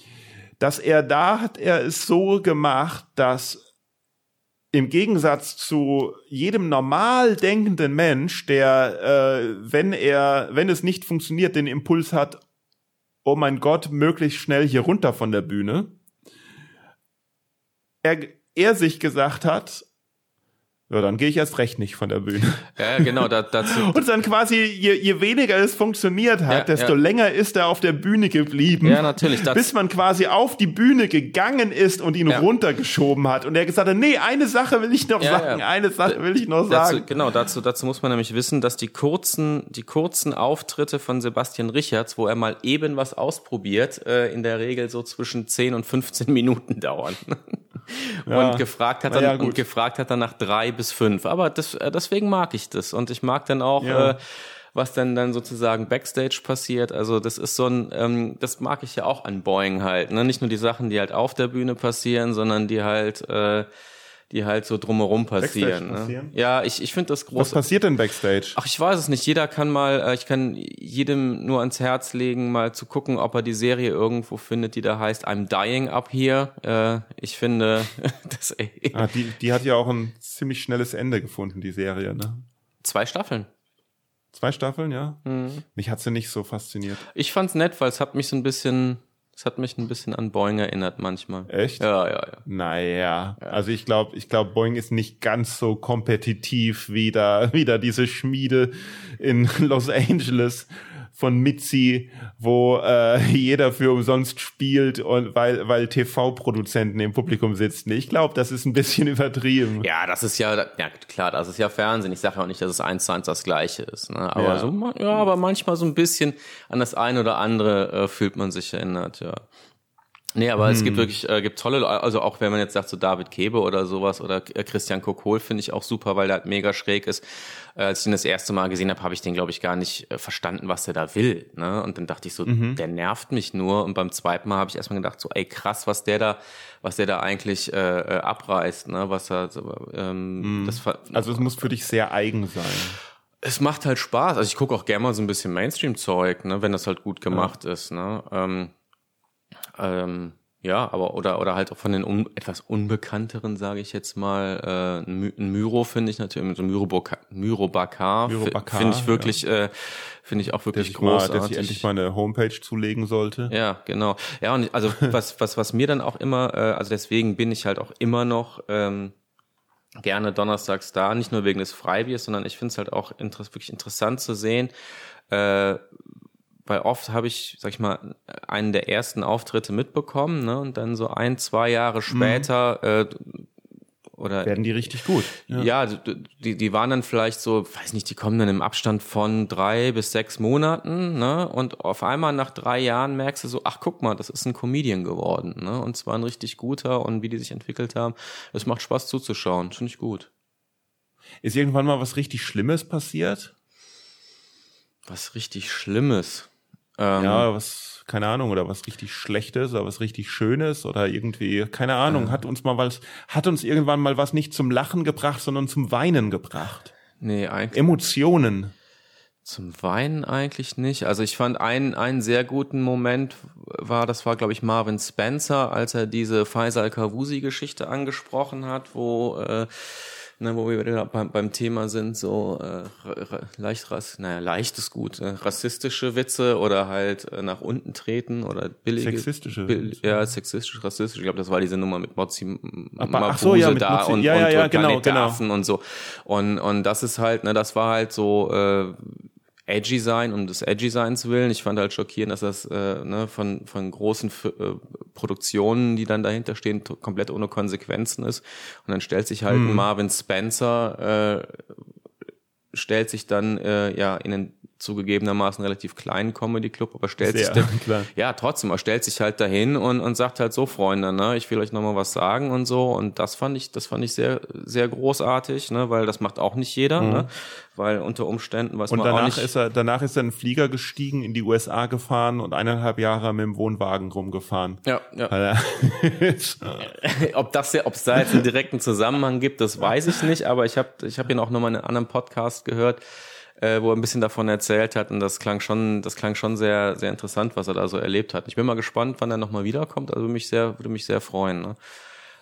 [0.59, 3.75] dass er da hat er es so gemacht, dass
[4.71, 11.57] im Gegensatz zu jedem normal denkenden Mensch, der, äh, wenn er, wenn es nicht funktioniert,
[11.57, 12.41] den Impuls hat,
[13.25, 15.93] oh mein Gott, möglichst schnell hier runter von der Bühne,
[18.03, 18.19] er,
[18.55, 19.85] er sich gesagt hat,
[20.93, 22.53] ja, dann gehe ich erst recht nicht von der Bühne.
[22.79, 23.27] ja, genau.
[23.29, 23.81] Da, dazu.
[23.95, 26.99] Und dann quasi, je, je weniger es funktioniert hat, Ja, desto ja.
[27.01, 28.87] länger ist er auf der Bühne geblieben.
[28.89, 29.43] Ja, natürlich.
[29.43, 32.39] Das, bis man quasi auf die Bühne gegangen ist und ihn Ja.
[32.41, 33.45] runtergeschoben hat.
[33.47, 36.47] Und er gesagt hat, nee, eine Sache will ich noch sagen, eine Sache will ich
[36.49, 37.07] noch dazu, sagen.
[37.07, 41.71] genau, dazu, dazu muss man nämlich wissen, dass die kurzen, die kurzen Auftritte von Sebastian
[41.71, 45.87] Richards, wo er mal eben was ausprobiert, äh, in der Regel so zwischen 10 und
[45.87, 47.17] 15 Minuten dauern.
[48.27, 51.27] Und gefragt hat ja, und gefragt hat er nach drei bis fünf.
[51.27, 54.11] Aber das, äh, deswegen mag ich das und ich mag dann auch, Ja.
[54.11, 54.15] äh,
[54.75, 56.93] was dann dann sozusagen backstage passiert.
[56.93, 60.11] Also das ist so ein, ähm, das mag ich ja auch an Boeing halt.
[60.11, 60.25] Ne?
[60.25, 63.65] Nicht nur die Sachen, die halt auf der Bühne passieren, sondern die halt, äh,
[64.33, 65.89] die halt so drumherum passieren.
[65.89, 65.93] Ne?
[65.93, 66.31] passieren?
[66.33, 67.51] Ja, ich, ich finde das Was groß.
[67.51, 68.53] passiert denn backstage?
[68.57, 69.25] Ach, ich weiß es nicht.
[69.27, 73.35] Jeder kann mal, äh, ich kann jedem nur ans Herz legen, mal zu gucken, ob
[73.35, 77.05] er die Serie irgendwo findet, die da heißt I'm Dying Up Here.
[77.07, 77.85] Äh, ich finde,
[78.29, 78.57] das
[78.95, 82.43] Ah, die, die hat ja auch ein ziemlich schnelles Ende gefunden, die Serie, ne?
[82.83, 83.47] zwei Staffeln.
[84.33, 85.21] Zwei Staffeln, ja?
[85.25, 85.63] Mhm.
[85.75, 86.97] Mich hat sie nicht so fasziniert.
[87.15, 88.97] Ich fand's nett, weil es hat mich so ein bisschen,
[89.43, 91.47] es hat mich ein bisschen an Boeing erinnert manchmal.
[91.49, 91.83] Echt?
[91.83, 92.39] Ja, ja, ja.
[92.45, 97.65] Naja, also ich glaube, ich glaube, Boeing ist nicht ganz so kompetitiv wie da, wie
[97.65, 98.71] da diese Schmiede
[99.19, 100.69] in Los Angeles
[101.23, 107.93] von Mitzi, wo äh, jeder für umsonst spielt und weil, weil TV-Produzenten im Publikum sitzen.
[107.93, 109.85] Ich glaube, das ist ein bisschen übertrieben.
[109.85, 112.13] Ja, das ist ja, ja klar, das ist ja Fernsehen.
[112.13, 114.11] Ich sage ja auch nicht, dass es eins zu eins das Gleiche ist.
[114.11, 114.35] Ne?
[114.35, 114.59] Aber Ja.
[114.59, 116.35] so, ja, aber manchmal so ein bisschen
[116.69, 119.35] an das eine oder andere äh, fühlt man sich erinnert, ja.
[120.35, 122.89] Nee, aber es gibt wirklich, äh, gibt tolle, Le- also auch wenn man jetzt sagt,
[122.89, 126.37] so David Kebe oder sowas oder äh, Christian Kokol finde ich auch super, weil der
[126.39, 127.23] halt mega schräg ist.
[127.75, 129.77] Äh, als ich ihn das erste Mal gesehen habe, habe ich den, glaube ich, gar
[129.77, 131.51] nicht äh, verstanden, was der da will.
[131.55, 131.83] Ne?
[131.83, 133.85] Und dann dachte ich so, der nervt mich nur.
[133.85, 136.39] Und beim zweiten Mal habe ich erstmal gedacht, so, ey krass, was der da,
[136.81, 139.11] was der da eigentlich äh, äh, abreißt, ne?
[139.11, 139.51] Was er,
[139.95, 142.65] ähm, das ver- Also es muss für dich sehr eigen sein.
[143.41, 144.37] Es macht halt Spaß.
[144.37, 147.21] Also ich gucke auch gerne mal so ein bisschen Mainstream-Zeug, ne, wenn das halt gut
[147.21, 147.73] gemacht ja.
[147.73, 147.91] ist.
[147.91, 148.23] Ne?
[148.31, 148.71] Ähm,
[149.79, 150.33] ähm,
[150.65, 155.03] ja, aber oder oder halt auch von den un, etwas unbekannteren, sage ich jetzt mal,
[155.05, 156.87] äh, ein Myro finde ich natürlich, so Myro
[157.31, 159.65] Myro Bakar, finde ich wirklich, ja.
[159.65, 159.69] äh,
[160.23, 161.35] finde ich auch wirklich der großartig.
[161.35, 163.51] Mal, dass ich endlich mal eine Homepage zulegen sollte.
[163.53, 164.15] Ja, genau.
[164.41, 167.67] Ja und also was was was mir dann auch immer, äh, also deswegen bin ich
[167.67, 169.13] halt auch immer noch ähm,
[170.01, 173.45] gerne donnerstags da, nicht nur wegen des Freibiers, sondern ich finde es halt auch inter
[173.47, 174.69] wirklich interessant zu sehen.
[175.29, 175.79] Äh,
[176.67, 178.15] weil oft habe ich, sag ich mal,
[178.47, 180.59] einen der ersten Auftritte mitbekommen, ne?
[180.59, 182.03] Und dann so ein, zwei Jahre mhm.
[182.03, 182.89] später mhm.
[182.89, 183.43] äh,
[184.23, 185.25] oder werden die richtig gut.
[185.49, 185.63] Ja.
[185.63, 189.49] ja, die, die waren dann vielleicht so, weiß nicht, die kommen dann im Abstand von
[189.49, 191.49] drei bis sechs Monaten, ne?
[191.49, 194.53] Und auf einmal nach drei Jahren merkst du so, ach guck mal, das ist ein
[194.53, 195.81] Comedian geworden, ne?
[195.81, 198.15] Und zwar ein richtig guter und wie die sich entwickelt haben,
[198.53, 200.31] es macht Spaß zuzuschauen, finde ich gut.
[201.41, 203.57] Ist irgendwann mal was richtig Schlimmes passiert?
[205.07, 206.49] Was richtig Schlimmes?
[206.99, 211.65] Ähm, ja, was, keine Ahnung, oder was richtig Schlechtes oder was richtig Schönes oder irgendwie,
[211.67, 215.05] keine Ahnung, äh, hat uns mal was, hat uns irgendwann mal was nicht zum Lachen
[215.05, 216.93] gebracht, sondern zum Weinen gebracht.
[217.21, 217.79] Nee, eigentlich.
[217.79, 218.73] Emotionen.
[219.45, 221.05] Zum Weinen eigentlich nicht.
[221.05, 223.37] Also ich fand einen, einen sehr guten Moment
[223.67, 228.95] war, das war glaube ich Marvin Spencer, als er diese Faisal Kavusi Geschichte angesprochen hat,
[228.95, 229.67] wo äh,
[230.43, 232.85] ne, wo wir wieder beim, beim Thema sind, so äh,
[233.57, 238.43] leicht, rass, naja, leicht ist gut, äh, rassistische Witze oder halt äh, nach unten treten
[238.43, 239.11] oder billige.
[239.11, 239.65] Sexistische.
[239.65, 241.19] Bill, ja, sexistisch, rassistisch.
[241.19, 242.59] Ich glaube, das war diese Nummer mit Mozi
[242.93, 245.55] Mabuse so, ja, da Mozzi, und, ja, ja, ja, und genau, genau.
[245.55, 245.81] und so.
[246.25, 248.93] Und, und das ist halt, ne, das war halt so, äh,
[249.67, 251.51] edgy sein um des edgy Seins willen.
[251.51, 254.75] Ich fand halt schockierend, dass das äh, ne, von, von großen F äh,
[255.15, 258.41] Produktionen, die dann dahinter stehen, komplett ohne Konsequenzen ist.
[258.87, 259.75] Und dann stellt sich halt hm.
[259.75, 262.27] Marvin Spencer, äh,
[262.75, 267.55] stellt sich dann äh, ja in den zugegebenermaßen relativ kleinen Comedy Club, aber stellt Sehr,
[267.55, 271.13] sich dann, ja trotzdem, er stellt sich halt dahin und, und sagt halt so Freunde,
[271.13, 273.87] ne, ich will euch noch mal was sagen und so und das fand ich, das
[273.87, 277.11] fand ich sehr sehr großartig, ne, weil das macht auch nicht jeder, mhm.
[277.11, 277.29] ne,
[277.77, 280.27] weil unter Umständen was und man danach auch nicht ist er danach ist er in
[280.27, 284.79] einen Flieger gestiegen in die USA gefahren und eineinhalb Jahre mit dem Wohnwagen rumgefahren.
[284.85, 285.31] Ja, ja.
[287.35, 290.65] ob das ob es da jetzt einen direkten Zusammenhang gibt, das weiß ich nicht, aber
[290.65, 293.01] ich habe ich habe ihn auch noch mal in einem anderen Podcast gehört
[293.63, 296.57] äh, wo er ein bisschen davon erzählt hat und das klang schon, das klang schon
[296.57, 298.49] sehr, sehr interessant, was er da so erlebt hat.
[298.49, 300.11] Ich bin mal gespannt, wann er nochmal wiederkommt.
[300.11, 301.63] Also würde mich sehr, würde mich sehr freuen.
[301.63, 301.77] Ne?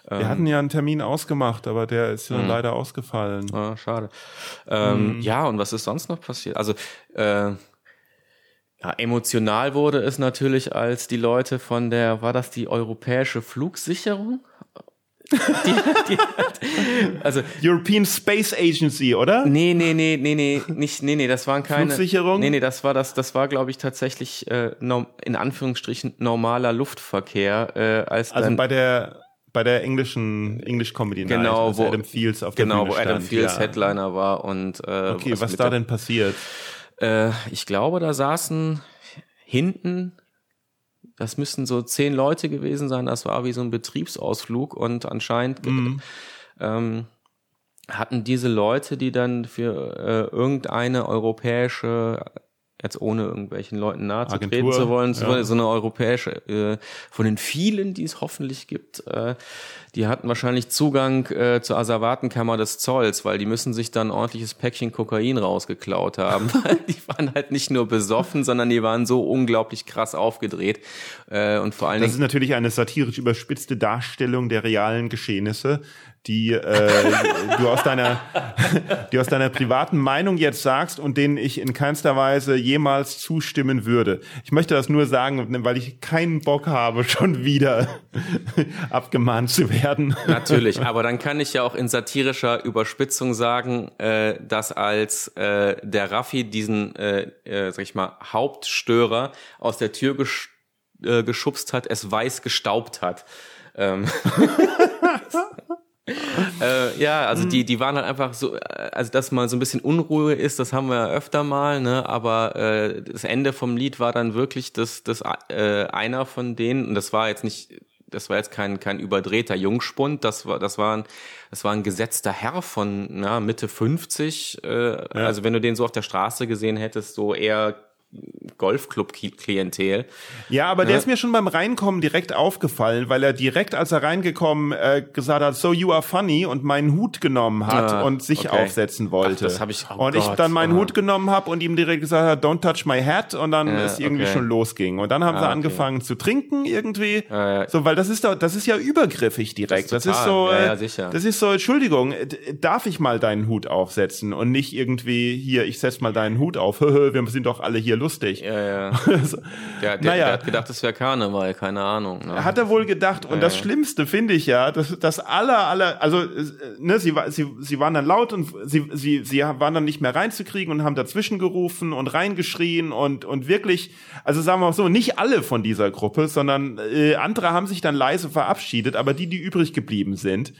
[0.08, 2.46] Wir ähm, hatten ja einen Termin ausgemacht, aber der ist ja mh.
[2.46, 3.54] leider ausgefallen.
[3.54, 4.08] Ah, schade.
[4.66, 5.20] Ähm, mhm.
[5.20, 6.56] Ja, und was ist sonst noch passiert?
[6.56, 6.72] Also
[7.14, 7.50] äh,
[8.82, 14.40] ja, emotional wurde es natürlich, als die Leute von der, war das die europäische Flugsicherung?
[15.32, 15.36] Die,
[16.08, 16.60] die hat,
[17.24, 19.46] also European Space Agency, oder?
[19.46, 22.40] Nee, nee, nee, nee, nee, nicht, nee, nee, das waren keine Flugsicherung.
[22.40, 27.72] Nee, nee, das war das, das war, glaube ich, tatsächlich äh, in Anführungsstrichen normaler Luftverkehr,
[27.76, 29.20] äh, als also bei der
[29.52, 33.00] bei der englischen English Comedy Night, genau, wo Adam Fields auf der genau, Bühne wo
[33.00, 33.60] Adam Fields ja.
[33.60, 36.34] Headliner war und äh, okay, was, was da denn passiert?
[37.00, 38.80] Äh, ich glaube, da saßen
[39.44, 40.12] hinten
[41.20, 43.04] das müssten so zehn Leute gewesen sein.
[43.04, 46.00] Das war wie so ein Betriebsausflug und anscheinend mhm.
[46.58, 47.06] ähm,
[47.90, 52.24] hatten diese Leute, die dann für äh, irgendeine europäische
[52.82, 55.44] jetzt ohne irgendwelchen Leuten nahe zu treten zu wollen, ja.
[55.44, 56.78] so eine europäische, äh,
[57.10, 59.34] von den vielen, die es hoffentlich gibt, äh,
[59.94, 64.10] die hatten wahrscheinlich Zugang äh, zur Asservatenkammer des Zolls, weil die müssen sich dann ein
[64.12, 66.48] ordentliches Päckchen Kokain rausgeklaut haben.
[66.88, 70.80] die waren halt nicht nur besoffen, sondern die waren so unglaublich krass aufgedreht.
[71.28, 75.80] Äh, und vor allen Das ist natürlich eine satirisch überspitzte Darstellung der realen Geschehnisse
[76.26, 78.20] die äh, du aus deiner
[79.12, 83.86] die aus deiner privaten Meinung jetzt sagst und denen ich in keinster Weise jemals zustimmen
[83.86, 84.20] würde.
[84.44, 87.88] Ich möchte das nur sagen, weil ich keinen Bock habe, schon wieder
[88.90, 90.14] abgemahnt zu werden.
[90.26, 95.76] Natürlich, aber dann kann ich ja auch in satirischer Überspitzung sagen, äh, dass als äh,
[95.82, 100.50] der Raffi diesen, äh, äh, sag ich mal, Hauptstörer aus der Tür gesch
[101.02, 103.24] äh, geschubst hat, es weiß gestaubt hat.
[103.74, 104.04] Ähm
[106.60, 108.58] äh, ja, also die, die waren halt einfach so, äh,
[108.92, 112.08] also dass mal so ein bisschen Unruhe ist, das haben wir ja öfter mal, ne?
[112.08, 116.86] Aber äh, das Ende vom Lied war dann wirklich, dass, dass äh, einer von denen,
[116.88, 120.78] und das war jetzt nicht, das war jetzt kein, kein überdrehter Jungspund, das war, das
[120.78, 121.04] war ein,
[121.50, 124.64] das war ein gesetzter Herr von na, Mitte 50.
[124.64, 125.06] Äh, ja.
[125.12, 127.76] Also wenn du den so auf der Straße gesehen hättest, so eher
[128.58, 130.04] Golfclub-Klientel.
[130.48, 134.02] Ja, aber der ist mir schon beim Reinkommen direkt aufgefallen, weil er direkt, als er
[134.02, 138.22] reingekommen, äh, gesagt hat, so you are funny und meinen Hut genommen hat Ah, und
[138.22, 138.64] sich okay.
[138.64, 139.36] aufsetzen wollte.
[139.46, 140.80] Ach, das hab ich- oh und ich Gott, dann meinen oh.
[140.80, 143.84] Hut genommen habe und ihm direkt gesagt habe, don't touch my hat und dann Ja,
[143.84, 144.32] es irgendwie okay.
[144.32, 144.98] schon losging.
[144.98, 145.52] Und dann haben Ah, sie okay.
[145.52, 147.22] angefangen zu trinken irgendwie.
[147.30, 147.68] Ja, ja.
[147.68, 149.92] So, weil das ist doch, das ist ja übergriffig direkt.
[149.92, 150.48] Das Das ist, ist so.
[150.50, 151.10] Ja, äh, ja, sicher.
[151.12, 152.26] das ist so, Entschuldigung, äh,
[152.60, 156.56] darf ich mal deinen Hut aufsetzen und nicht irgendwie hier, ich setz mal deinen Hut
[156.56, 156.80] auf.
[156.80, 158.40] Wir sind doch alle hier lustig.
[158.40, 158.90] Ja, ja.
[159.82, 160.24] Der, der, Naja.
[160.24, 162.26] der hat gedacht, das wäre Karneval, keine Ahnung.
[162.26, 162.44] Ne?
[162.44, 163.24] Hat er wohl gedacht.
[163.24, 163.62] Und das Ja.
[163.62, 166.24] Schlimmste finde ich ja, dass das aller, aller, also,
[166.78, 170.00] ne, sie, war- sie, sie waren dann laut und sie, sie, sie waren dann nicht
[170.00, 173.90] mehr reinzukriegen und haben dazwischen gerufen und reingeschrien und, und wirklich,
[174.24, 177.80] also sagen wir mal so, nicht alle von dieser Gruppe, sondern äh, andere haben sich
[177.80, 180.52] dann leise verabschiedet, aber die, die übrig geblieben sind.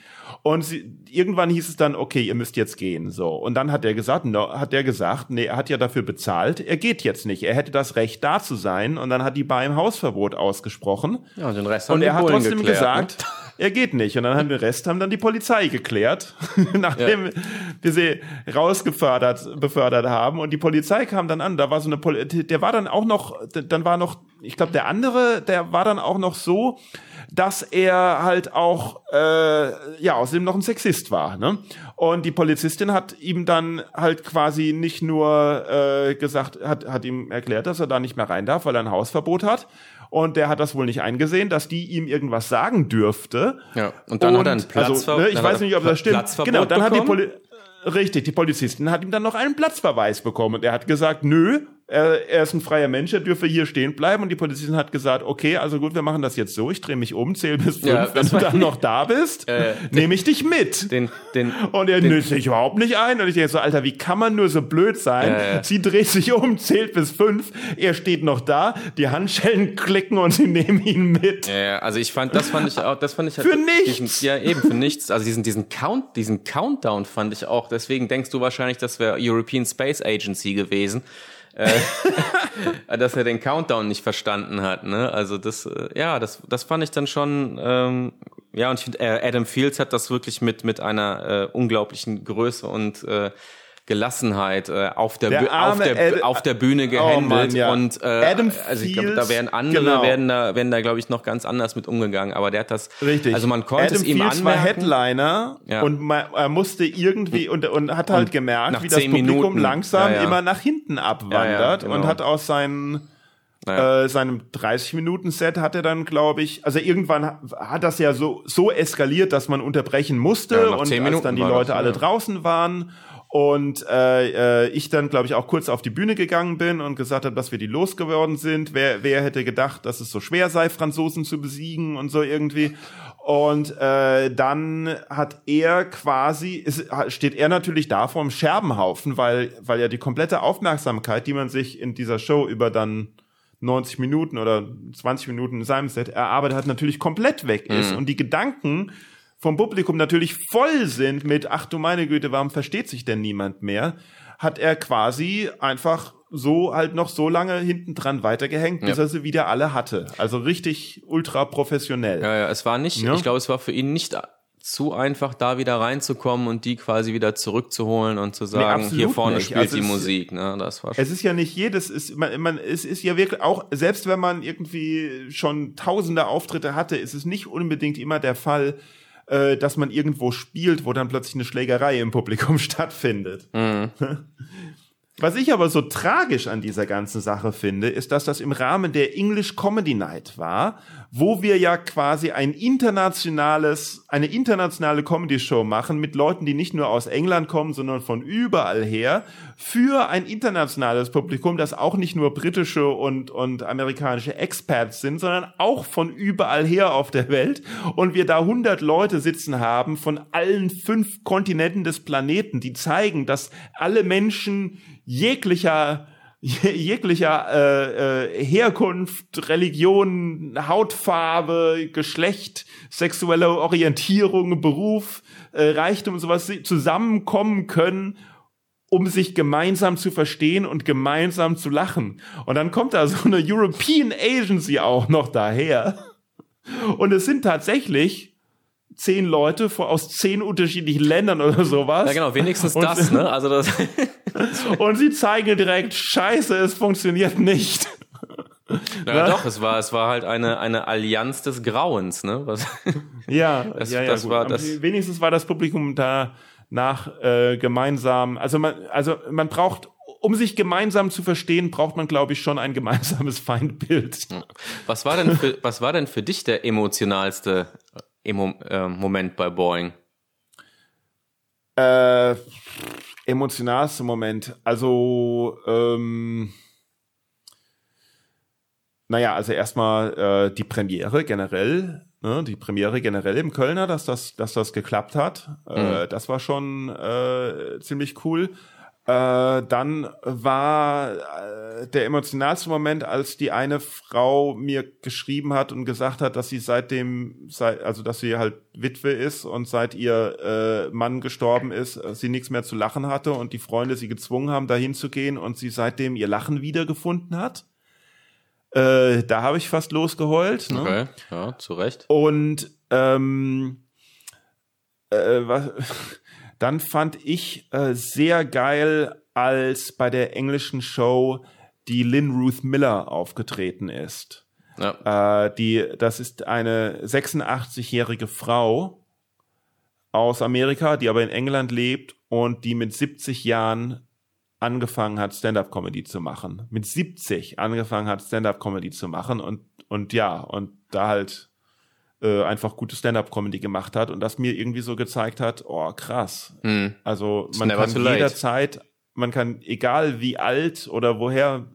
[0.43, 3.35] Und sie, irgendwann hieß es dann, okay, ihr müsst jetzt gehen, so.
[3.35, 6.61] Und dann hat er gesagt, no, hat er gesagt, nee, er hat ja dafür bezahlt,
[6.61, 7.43] er geht jetzt nicht.
[7.43, 8.99] Er hätte das Recht, da zu sein.
[8.99, 11.18] Und dann hat die bei ihm Hausverbot ausgesprochen.
[11.37, 13.24] ja, und den Rest haben Und er hat trotzdem geklärt, gesagt, Ne?
[13.61, 14.17] er geht nicht.
[14.17, 16.35] Und dann haben den Rest haben dann die Polizei geklärt,
[16.73, 17.31] nachdem
[17.83, 18.21] wir sie
[18.53, 20.41] rausgefördert befördert haben.
[20.41, 21.59] Und die Polizei kam dann an.
[21.59, 24.73] Da war so eine Poli der war dann auch noch, dann war noch, ich glaube,
[24.73, 26.79] der andere, der war dann auch noch so,
[27.31, 31.37] dass er halt auch äh, ja außerdem noch ein Sexist war.
[31.37, 31.59] Ne?
[31.97, 37.31] Und die Polizistin hat ihm dann halt quasi nicht nur äh, gesagt, hat, hat ihm
[37.31, 39.69] erklärt, dass er da nicht mehr rein darf, weil er ein Hausverbot hat.
[40.11, 43.59] Und der hat das wohl nicht eingesehen, dass die ihm irgendwas sagen dürfte.
[43.75, 46.25] Ja, und dann hat er einen Platzver- also, ne, Ich weiß nicht, ob das stimmt.
[46.45, 47.31] Genau, dann hat die bekommen?
[47.31, 47.31] Poli
[47.95, 51.61] Richtig, die Polizistin hat ihm dann noch einen Platzverweis bekommen und er hat gesagt, nö,
[51.91, 54.93] er, er ist ein freier Mensch, er dürfe hier stehen bleiben und die Polizistin hat
[54.93, 57.78] gesagt, okay, also gut, wir machen das jetzt so, ich drehe mich um, zähle bis
[57.78, 60.93] fünf, Ja, wenn du dann noch da bist, Äh, nehme ich dich mit.
[60.93, 63.20] Den, den, Und er nützt sich überhaupt nicht ein.
[63.20, 65.32] Und ich denke so, Alter, wie kann man nur so blöd sein?
[65.32, 65.64] Ja.
[65.64, 67.51] Sie dreht sich um, zählt bis fünf.
[67.76, 71.49] Er steht noch da, die Handschellen klicken und sie nehmen ihn mit.
[71.49, 73.99] Ja, also ich fand, das fand ich auch, das fand ich halt Für nichts!
[73.99, 75.11] Diesen, ja, eben für nichts.
[75.11, 77.68] Also diesen, diesen Count, diesen Countdown fand ich auch.
[77.68, 81.03] Deswegen denkst du wahrscheinlich, das wäre European Space Agency gewesen.
[81.55, 81.69] Äh,
[82.97, 85.13] dass er den Countdown nicht verstanden hat, ne?
[85.13, 88.13] Also das, äh, ja, das, das fand ich dann schon, ähm,
[88.53, 92.25] ja, und ich finde, äh, Adam Fields hat das wirklich mit, mit einer äh, unglaublichen
[92.25, 93.31] Größe und äh,
[93.91, 97.72] Gelassenheit äh, auf der, Der auf der, Ad- auf der Bühne Oh gehandelt Mann, ja.
[97.72, 100.03] und äh, Adam also ich glaube, da wären andere genau.
[100.03, 102.88] werden da werden da glaube ich noch ganz anders mit umgegangen, aber der hat das
[103.03, 103.34] Richtig.
[103.34, 104.80] Also man konnte Adam es ihm Fields war anmerken.
[104.80, 105.82] Headliner Ja.
[105.82, 109.59] und ma- er musste irgendwie und, und hat halt gemerkt, nach wie das Publikum Minuten,
[109.59, 112.07] langsam ja, immer nach hinten abwandert ja, und genau.
[112.07, 113.09] hat aus seinen
[113.66, 114.05] Naja.
[114.05, 117.99] äh, seinem 30 Minuten Set hat er dann glaube ich also irgendwann ha- hat das
[117.99, 121.68] ja so so eskaliert dass man unterbrechen musste Ja, und als dann die war Leute
[121.68, 121.95] das, alle ja.
[121.95, 122.93] draußen waren
[123.33, 126.97] und äh, äh, ich dann glaube ich auch kurz auf die Bühne gegangen bin und
[126.97, 128.74] gesagt habe dass wir die losgeworden sind.
[128.74, 132.74] Wer wer hätte gedacht dass es so schwer sei Franzosen zu besiegen und so irgendwie.
[133.24, 139.53] Und äh, dann hat er quasi, ist, steht er natürlich da vor einem Scherbenhaufen, weil,
[139.61, 143.09] weil ja die komplette Aufmerksamkeit, die man sich in dieser Show über dann
[143.61, 147.93] 90 Minuten oder 20 Minuten in seinem Set erarbeitet hat, natürlich komplett weg ist.
[147.95, 148.91] Und die Gedanken
[149.41, 153.62] vom Publikum natürlich voll sind mit, ach du meine Güte, warum versteht sich denn niemand
[153.62, 153.97] mehr?
[154.38, 159.05] Hat er quasi einfach so halt noch so lange hinten dran weitergehängt, bis Ja.
[159.05, 160.07] er sie wieder alle hatte.
[160.18, 162.22] Also richtig ultra professionell.
[162.22, 163.14] Ja, ja, es war nicht, Ja.
[163.14, 164.16] ich glaube, es war für ihn nicht
[164.62, 169.09] zu einfach, da wieder reinzukommen und die quasi wieder zurückzuholen und zu sagen, absolut hier
[169.09, 169.47] vorne nicht.
[169.47, 170.32] spielt Also die Musik.
[170.32, 170.55] Ne?
[170.59, 173.41] Das war schon, Es ist ja nicht jedes, ist, man, man, es ist ja wirklich
[173.41, 178.34] auch, selbst wenn man irgendwie schon tausende Auftritte hatte, ist es nicht unbedingt immer der
[178.34, 178.78] Fall,
[179.31, 183.49] äh, dass man irgendwo spielt, wo dann plötzlich eine Schlägerei im Publikum stattfindet.
[185.18, 188.93] Was ich aber so tragisch an dieser ganzen Sache finde, ist, dass das im Rahmen
[188.93, 190.78] der English Comedy Night war,
[191.13, 196.73] wo wir ja quasi ein internationales, eine internationale Comedy Show machen mit Leuten, die nicht
[196.73, 199.25] nur aus England kommen, sondern von überall her,
[199.57, 205.53] für ein internationales Publikum, das auch nicht nur britische und, und amerikanische Experts sind, sondern
[205.59, 207.63] auch von überall her auf der Welt.
[207.97, 213.27] Und wir da 100 Leute sitzen haben von allen fünf Kontinenten des Planeten, die zeigen,
[213.27, 216.10] dass alle Menschen jeglicher je-
[216.41, 225.22] jeglicher äh, äh, Herkunft, Religion, Hautfarbe, Geschlecht, sexuelle Orientierung, Beruf,
[225.53, 228.16] äh, Reichtum und sowas zusammenkommen können,
[228.88, 232.20] um sich gemeinsam zu verstehen und gemeinsam zu lachen.
[232.47, 235.99] Und dann kommt da so eine European Agency auch noch daher.
[236.99, 238.34] Und es sind tatsächlich
[238.97, 242.07] zehn Leute aus zehn unterschiedlichen Ländern oder sowas.
[242.09, 243.30] ja genau, wenigstens Und- das, ne?
[243.30, 243.68] Also das,
[244.78, 247.87] und sie zeigen direkt, scheiße, es funktioniert nicht.
[249.07, 252.47] Ja, doch, es war, es war halt eine, eine Allianz des Grauens, ne?
[252.47, 252.66] Was,
[253.28, 254.31] ja, das, ja, ja, das gut.
[254.31, 254.83] war Aber das.
[254.83, 256.35] Wenigstens war das Publikum da
[256.68, 259.89] nach äh, gemeinsam, also man, also man braucht,
[260.20, 264.28] um sich gemeinsam zu verstehen, braucht man, glaube ich, schon ein gemeinsames Feindbild.
[264.87, 267.66] Was war denn für, was war denn für dich der emotionalste
[268.22, 269.93] Emo, äh, Moment bei Boeing?
[271.76, 272.37] Äh,
[273.31, 274.57] emotionalste Moment.
[274.64, 276.53] Also, ähm,
[279.09, 284.37] naja, also erstmal äh, die Premiere generell, ne, die Premiere generell im Kölner, dass das,
[284.37, 285.51] dass das geklappt hat.
[285.66, 288.51] Äh, das war schon äh, ziemlich cool.
[289.11, 295.85] Äh, dann war äh, der emotionalste Moment, als die eine Frau mir geschrieben hat und
[295.85, 300.37] gesagt hat, dass sie seitdem, seit, also dass sie halt Witwe ist und seit ihr
[300.41, 304.07] äh, Mann gestorben ist, äh, sie nichts mehr zu lachen hatte und die Freunde sie
[304.07, 307.65] gezwungen haben, dahin zu gehen und sie seitdem ihr Lachen wiedergefunden hat.
[308.71, 310.71] Äh, da habe ich fast losgeheult.
[310.71, 310.81] Ne?
[310.81, 312.05] Okay, ja, zu Recht.
[312.07, 313.83] Und ähm,
[315.09, 315.73] äh, was,
[316.61, 321.45] dann fand ich äh, sehr geil, als bei der englischen Show
[321.89, 324.47] die Lynn Ruth Miller aufgetreten ist.
[324.79, 325.47] Ja.
[325.47, 329.05] Äh, die, das ist eine 86-jährige Frau
[330.13, 334.07] aus Amerika, die aber in England lebt und die mit 70 Jahren
[334.59, 336.67] angefangen hat, Stand-up-Comedy zu machen.
[336.71, 341.50] Mit 70 angefangen hat, Stand-up-Comedy zu machen und, und ja, und da halt
[342.23, 346.59] äh, einfach gute Stand-up-Comedy gemacht hat und das mir irgendwie so gezeigt hat, oh krass.
[346.62, 346.95] Mhm.
[347.05, 348.81] Also man never kann jederzeit,
[349.14, 351.66] man kann, egal wie alt oder woher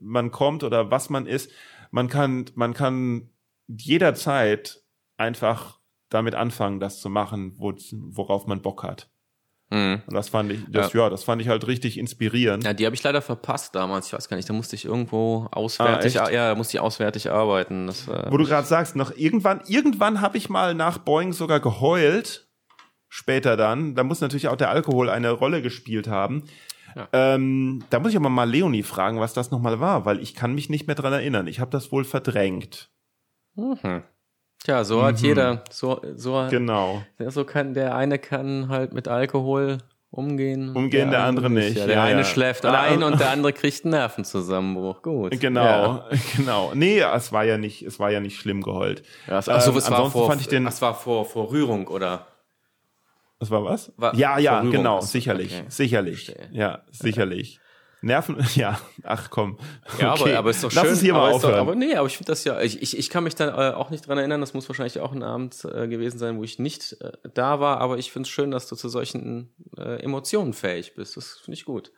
[0.00, 1.50] man kommt oder was man ist,
[1.90, 3.30] man kann, man kann
[3.68, 4.82] jederzeit
[5.16, 5.78] einfach
[6.08, 9.11] damit anfangen, das zu machen, wo, worauf man Bock hat.
[9.72, 10.02] Mhm.
[10.06, 11.08] Und das fand ich, das, ja.
[11.08, 12.62] das fand ich halt richtig inspirierend.
[12.62, 14.08] Ja, die habe ich leider verpasst damals.
[14.08, 17.30] Ich weiß gar nicht, da musste ich irgendwo auswärtig, Ah, ja, da musste ich auswärtig
[17.30, 17.86] arbeiten.
[17.86, 21.58] Das, äh, Wo du gerade sagst, noch irgendwann, irgendwann habe ich mal nach Boeing sogar
[21.58, 22.48] geheult.
[23.08, 23.94] Später dann.
[23.94, 26.44] Da muss natürlich auch der Alkohol eine Rolle gespielt haben.
[26.94, 27.08] Ja.
[27.12, 30.54] Ähm, da muss ich aber mal Leonie fragen, was das nochmal war, weil ich kann
[30.54, 31.46] mich nicht mehr dran erinnern.
[31.46, 32.90] Ich habe das wohl verdrängt.
[33.54, 34.02] mhm.
[34.64, 37.02] Tja, so hat jeder, so, so, Genau.
[37.28, 39.78] so kann, der eine kann halt mit Alkohol
[40.10, 40.76] umgehen.
[40.76, 41.76] Umgehen, der andere nicht.
[41.76, 42.24] Ja, der Ja, eine ja.
[42.24, 45.02] schläft ein und der andere kriegt einen Nervenzusammenbruch.
[45.02, 45.40] Gut.
[45.40, 46.04] Genau,
[46.36, 46.70] genau.
[46.74, 49.02] Nee, es war ja nicht, es war ja nicht schlimm geheult.
[49.26, 51.50] Ja, ach so, Ähm, was war ansonsten vor, fand ich den- was war vor, vor
[51.50, 52.26] Rührung oder?
[53.40, 53.92] Das war was?
[53.96, 55.64] War- ja, ja, genau, sicherlich, okay.
[55.68, 56.26] sicherlich.
[56.26, 56.48] Verstehe.
[56.52, 57.58] Ja, sicherlich.
[58.02, 59.58] Nerven, ja, ach komm.
[59.98, 60.30] Ja, Okay.
[60.30, 60.90] aber, aber ist doch Lass schön.
[60.92, 61.60] uns hier aber mal ist doch, aufhören.
[61.60, 63.90] aber nee, aber ich finde das ja, ich, ich, ich kann mich dann äh, auch
[63.90, 66.96] nicht dran erinnern, das muss wahrscheinlich auch ein Abend äh, gewesen sein, wo ich nicht
[67.00, 70.94] äh, da war, aber ich finde es schön, dass du zu solchen äh, Emotionen fähig
[70.96, 71.16] bist.
[71.16, 71.92] Das finde ich gut.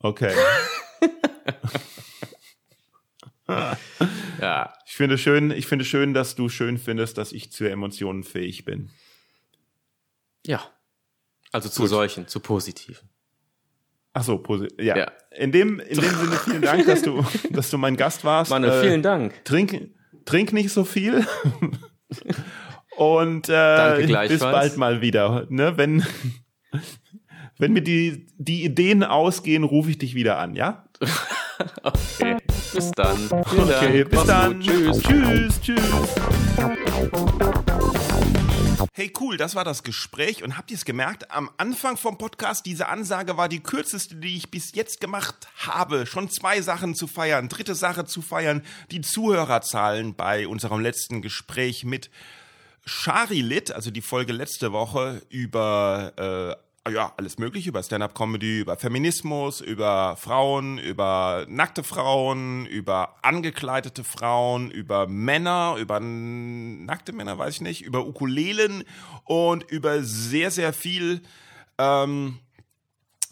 [0.00, 0.34] Okay.
[4.40, 4.72] Ja.
[4.86, 8.64] Ich finde schön, ich finde schön, dass du schön findest, dass ich zu Emotionen fähig
[8.64, 8.90] bin.
[10.46, 10.62] Ja.
[11.52, 11.90] Also zu Gut.
[11.90, 13.08] solchen, zu positiven.
[14.14, 14.42] Ach so,
[14.80, 14.96] ja.
[14.96, 15.12] Ja.
[15.36, 18.50] In dem, in dem Sinne vielen Dank, dass du, dass du mein Gast warst.
[18.50, 19.44] Mann, vielen Dank.
[19.44, 19.90] Trink,
[20.24, 21.26] trink nicht so viel.
[22.96, 25.46] Und äh, Danke bis bald mal wieder.
[25.50, 25.76] Ne?
[25.76, 26.06] Wenn,
[27.58, 30.84] wenn mir die, die Ideen ausgehen, rufe ich dich wieder an, ja?
[31.82, 32.36] Okay.
[32.72, 33.16] Bis dann.
[33.48, 34.10] Vielen Okay, Dank.
[34.10, 34.60] bis Mach's dann.
[34.60, 34.64] Gut.
[34.68, 35.02] Tschüss.
[35.02, 36.14] Tschüss, tschüss.
[38.92, 40.42] Hey, cool, das war das Gespräch.
[40.42, 41.30] Und habt ihr es gemerkt?
[41.30, 46.06] Am Anfang vom Podcast, diese Ansage war die kürzeste, die ich bis jetzt gemacht habe.
[46.06, 47.48] Schon zwei Sachen zu feiern.
[47.48, 52.10] Dritte Sache zu feiern, die Zuhörerzahlen bei unserem letzten Gespräch mit
[52.86, 56.12] Shari Lit, also die Folge letzte Woche über
[56.58, 64.04] äh, ja, alles mögliche, über Stand-up-Comedy, über Feminismus, über Frauen, über nackte Frauen, über angekleidete
[64.04, 68.84] Frauen, über Männer, über nackte Männer, weiß ich nicht, über Ukulelen
[69.24, 71.22] und über sehr, sehr viel.
[71.78, 72.38] Ähm,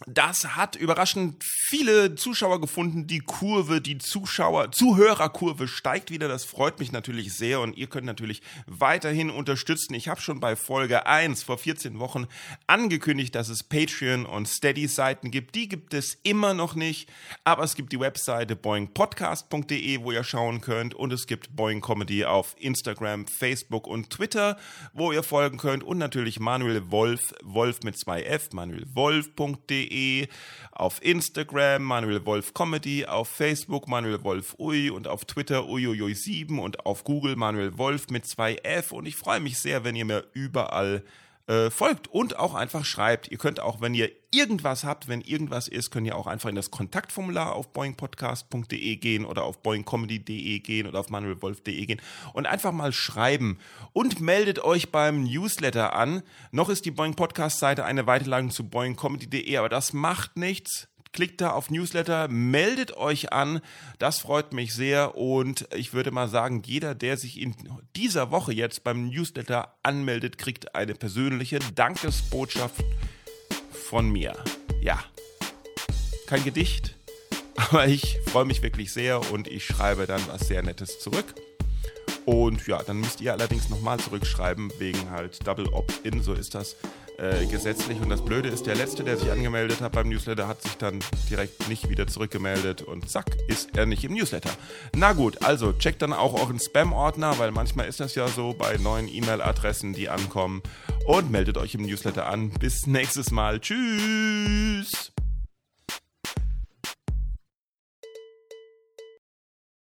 [0.06, 3.06] das hat überraschend viele Zuschauer gefunden.
[3.06, 6.28] Die Kurve, die Zuschauer, Zuhörerkurve steigt wieder.
[6.28, 9.94] Das freut mich natürlich sehr und ihr könnt natürlich weiterhin unterstützen.
[9.94, 12.26] Ich habe schon bei Folge 1 vor 14 Wochen
[12.66, 15.54] angekündigt, dass es Patreon und Steady-Seiten gibt.
[15.54, 17.10] Die gibt es immer noch nicht,
[17.42, 22.26] aber es gibt die Webseite boingpodcast.de, wo ihr schauen könnt und es gibt Boing Comedy
[22.26, 24.58] auf Instagram, Facebook und Twitter,
[24.92, 30.28] wo ihr folgen könnt und natürlich Manuel Wolf, Wolf mit zwei F, manuelwolf.de
[30.72, 31.02] auf
[31.62, 37.04] Instagram, Manuel Wolf Comedy, auf Facebook, Manuel Wolf Ui und auf Twitter uiuiui7 und auf
[37.04, 41.04] Google Manuel Wolf mit zwei F und ich freue mich sehr, wenn ihr mir überall
[41.46, 43.30] äh, folgt und auch einfach schreibt.
[43.30, 46.54] Ihr könnt auch, wenn ihr irgendwas habt, wenn irgendwas ist, könnt ihr auch einfach in
[46.54, 52.00] das Kontaktformular auf boingpodcast.de gehen oder auf boingcomedy.de gehen oder auf manuelwolf.de gehen
[52.32, 53.58] und einfach mal schreiben
[53.92, 56.22] und meldet euch beim Newsletter an.
[56.50, 61.40] Noch ist die Boing Podcast Seite eine Weiterleitung zu boingcomedy.de, aber das macht nichts klickt
[61.40, 63.60] da auf Newsletter, meldet euch an.
[63.98, 67.54] Das freut mich sehr und ich würde mal sagen, jeder, der sich in
[67.96, 72.82] dieser Woche jetzt beim Newsletter anmeldet, kriegt eine persönliche Dankesbotschaft
[73.70, 74.34] von mir.
[74.80, 75.02] Ja,
[76.26, 76.96] kein Gedicht,
[77.56, 81.34] aber ich freue mich wirklich sehr und ich schreibe dann was sehr Nettes zurück.
[82.24, 86.76] Und ja, dann müsst ihr allerdings nochmal zurückschreiben, wegen halt Double Opt-in, so ist das
[87.22, 88.00] äh, gesetzlich.
[88.00, 90.98] Und das Blöde ist, der Letzte, der sich angemeldet hat beim Newsletter, hat sich dann
[91.30, 94.50] direkt nicht wieder zurückgemeldet und zack, ist er nicht im Newsletter.
[94.94, 98.76] Na gut, also checkt dann auch euren Spam-Ordner, weil manchmal ist das ja so bei
[98.76, 100.62] neuen E-Mail-Adressen, die ankommen.
[101.06, 102.50] Und meldet euch im Newsletter an.
[102.50, 103.60] Bis nächstes Mal.
[103.60, 105.11] Tschüss!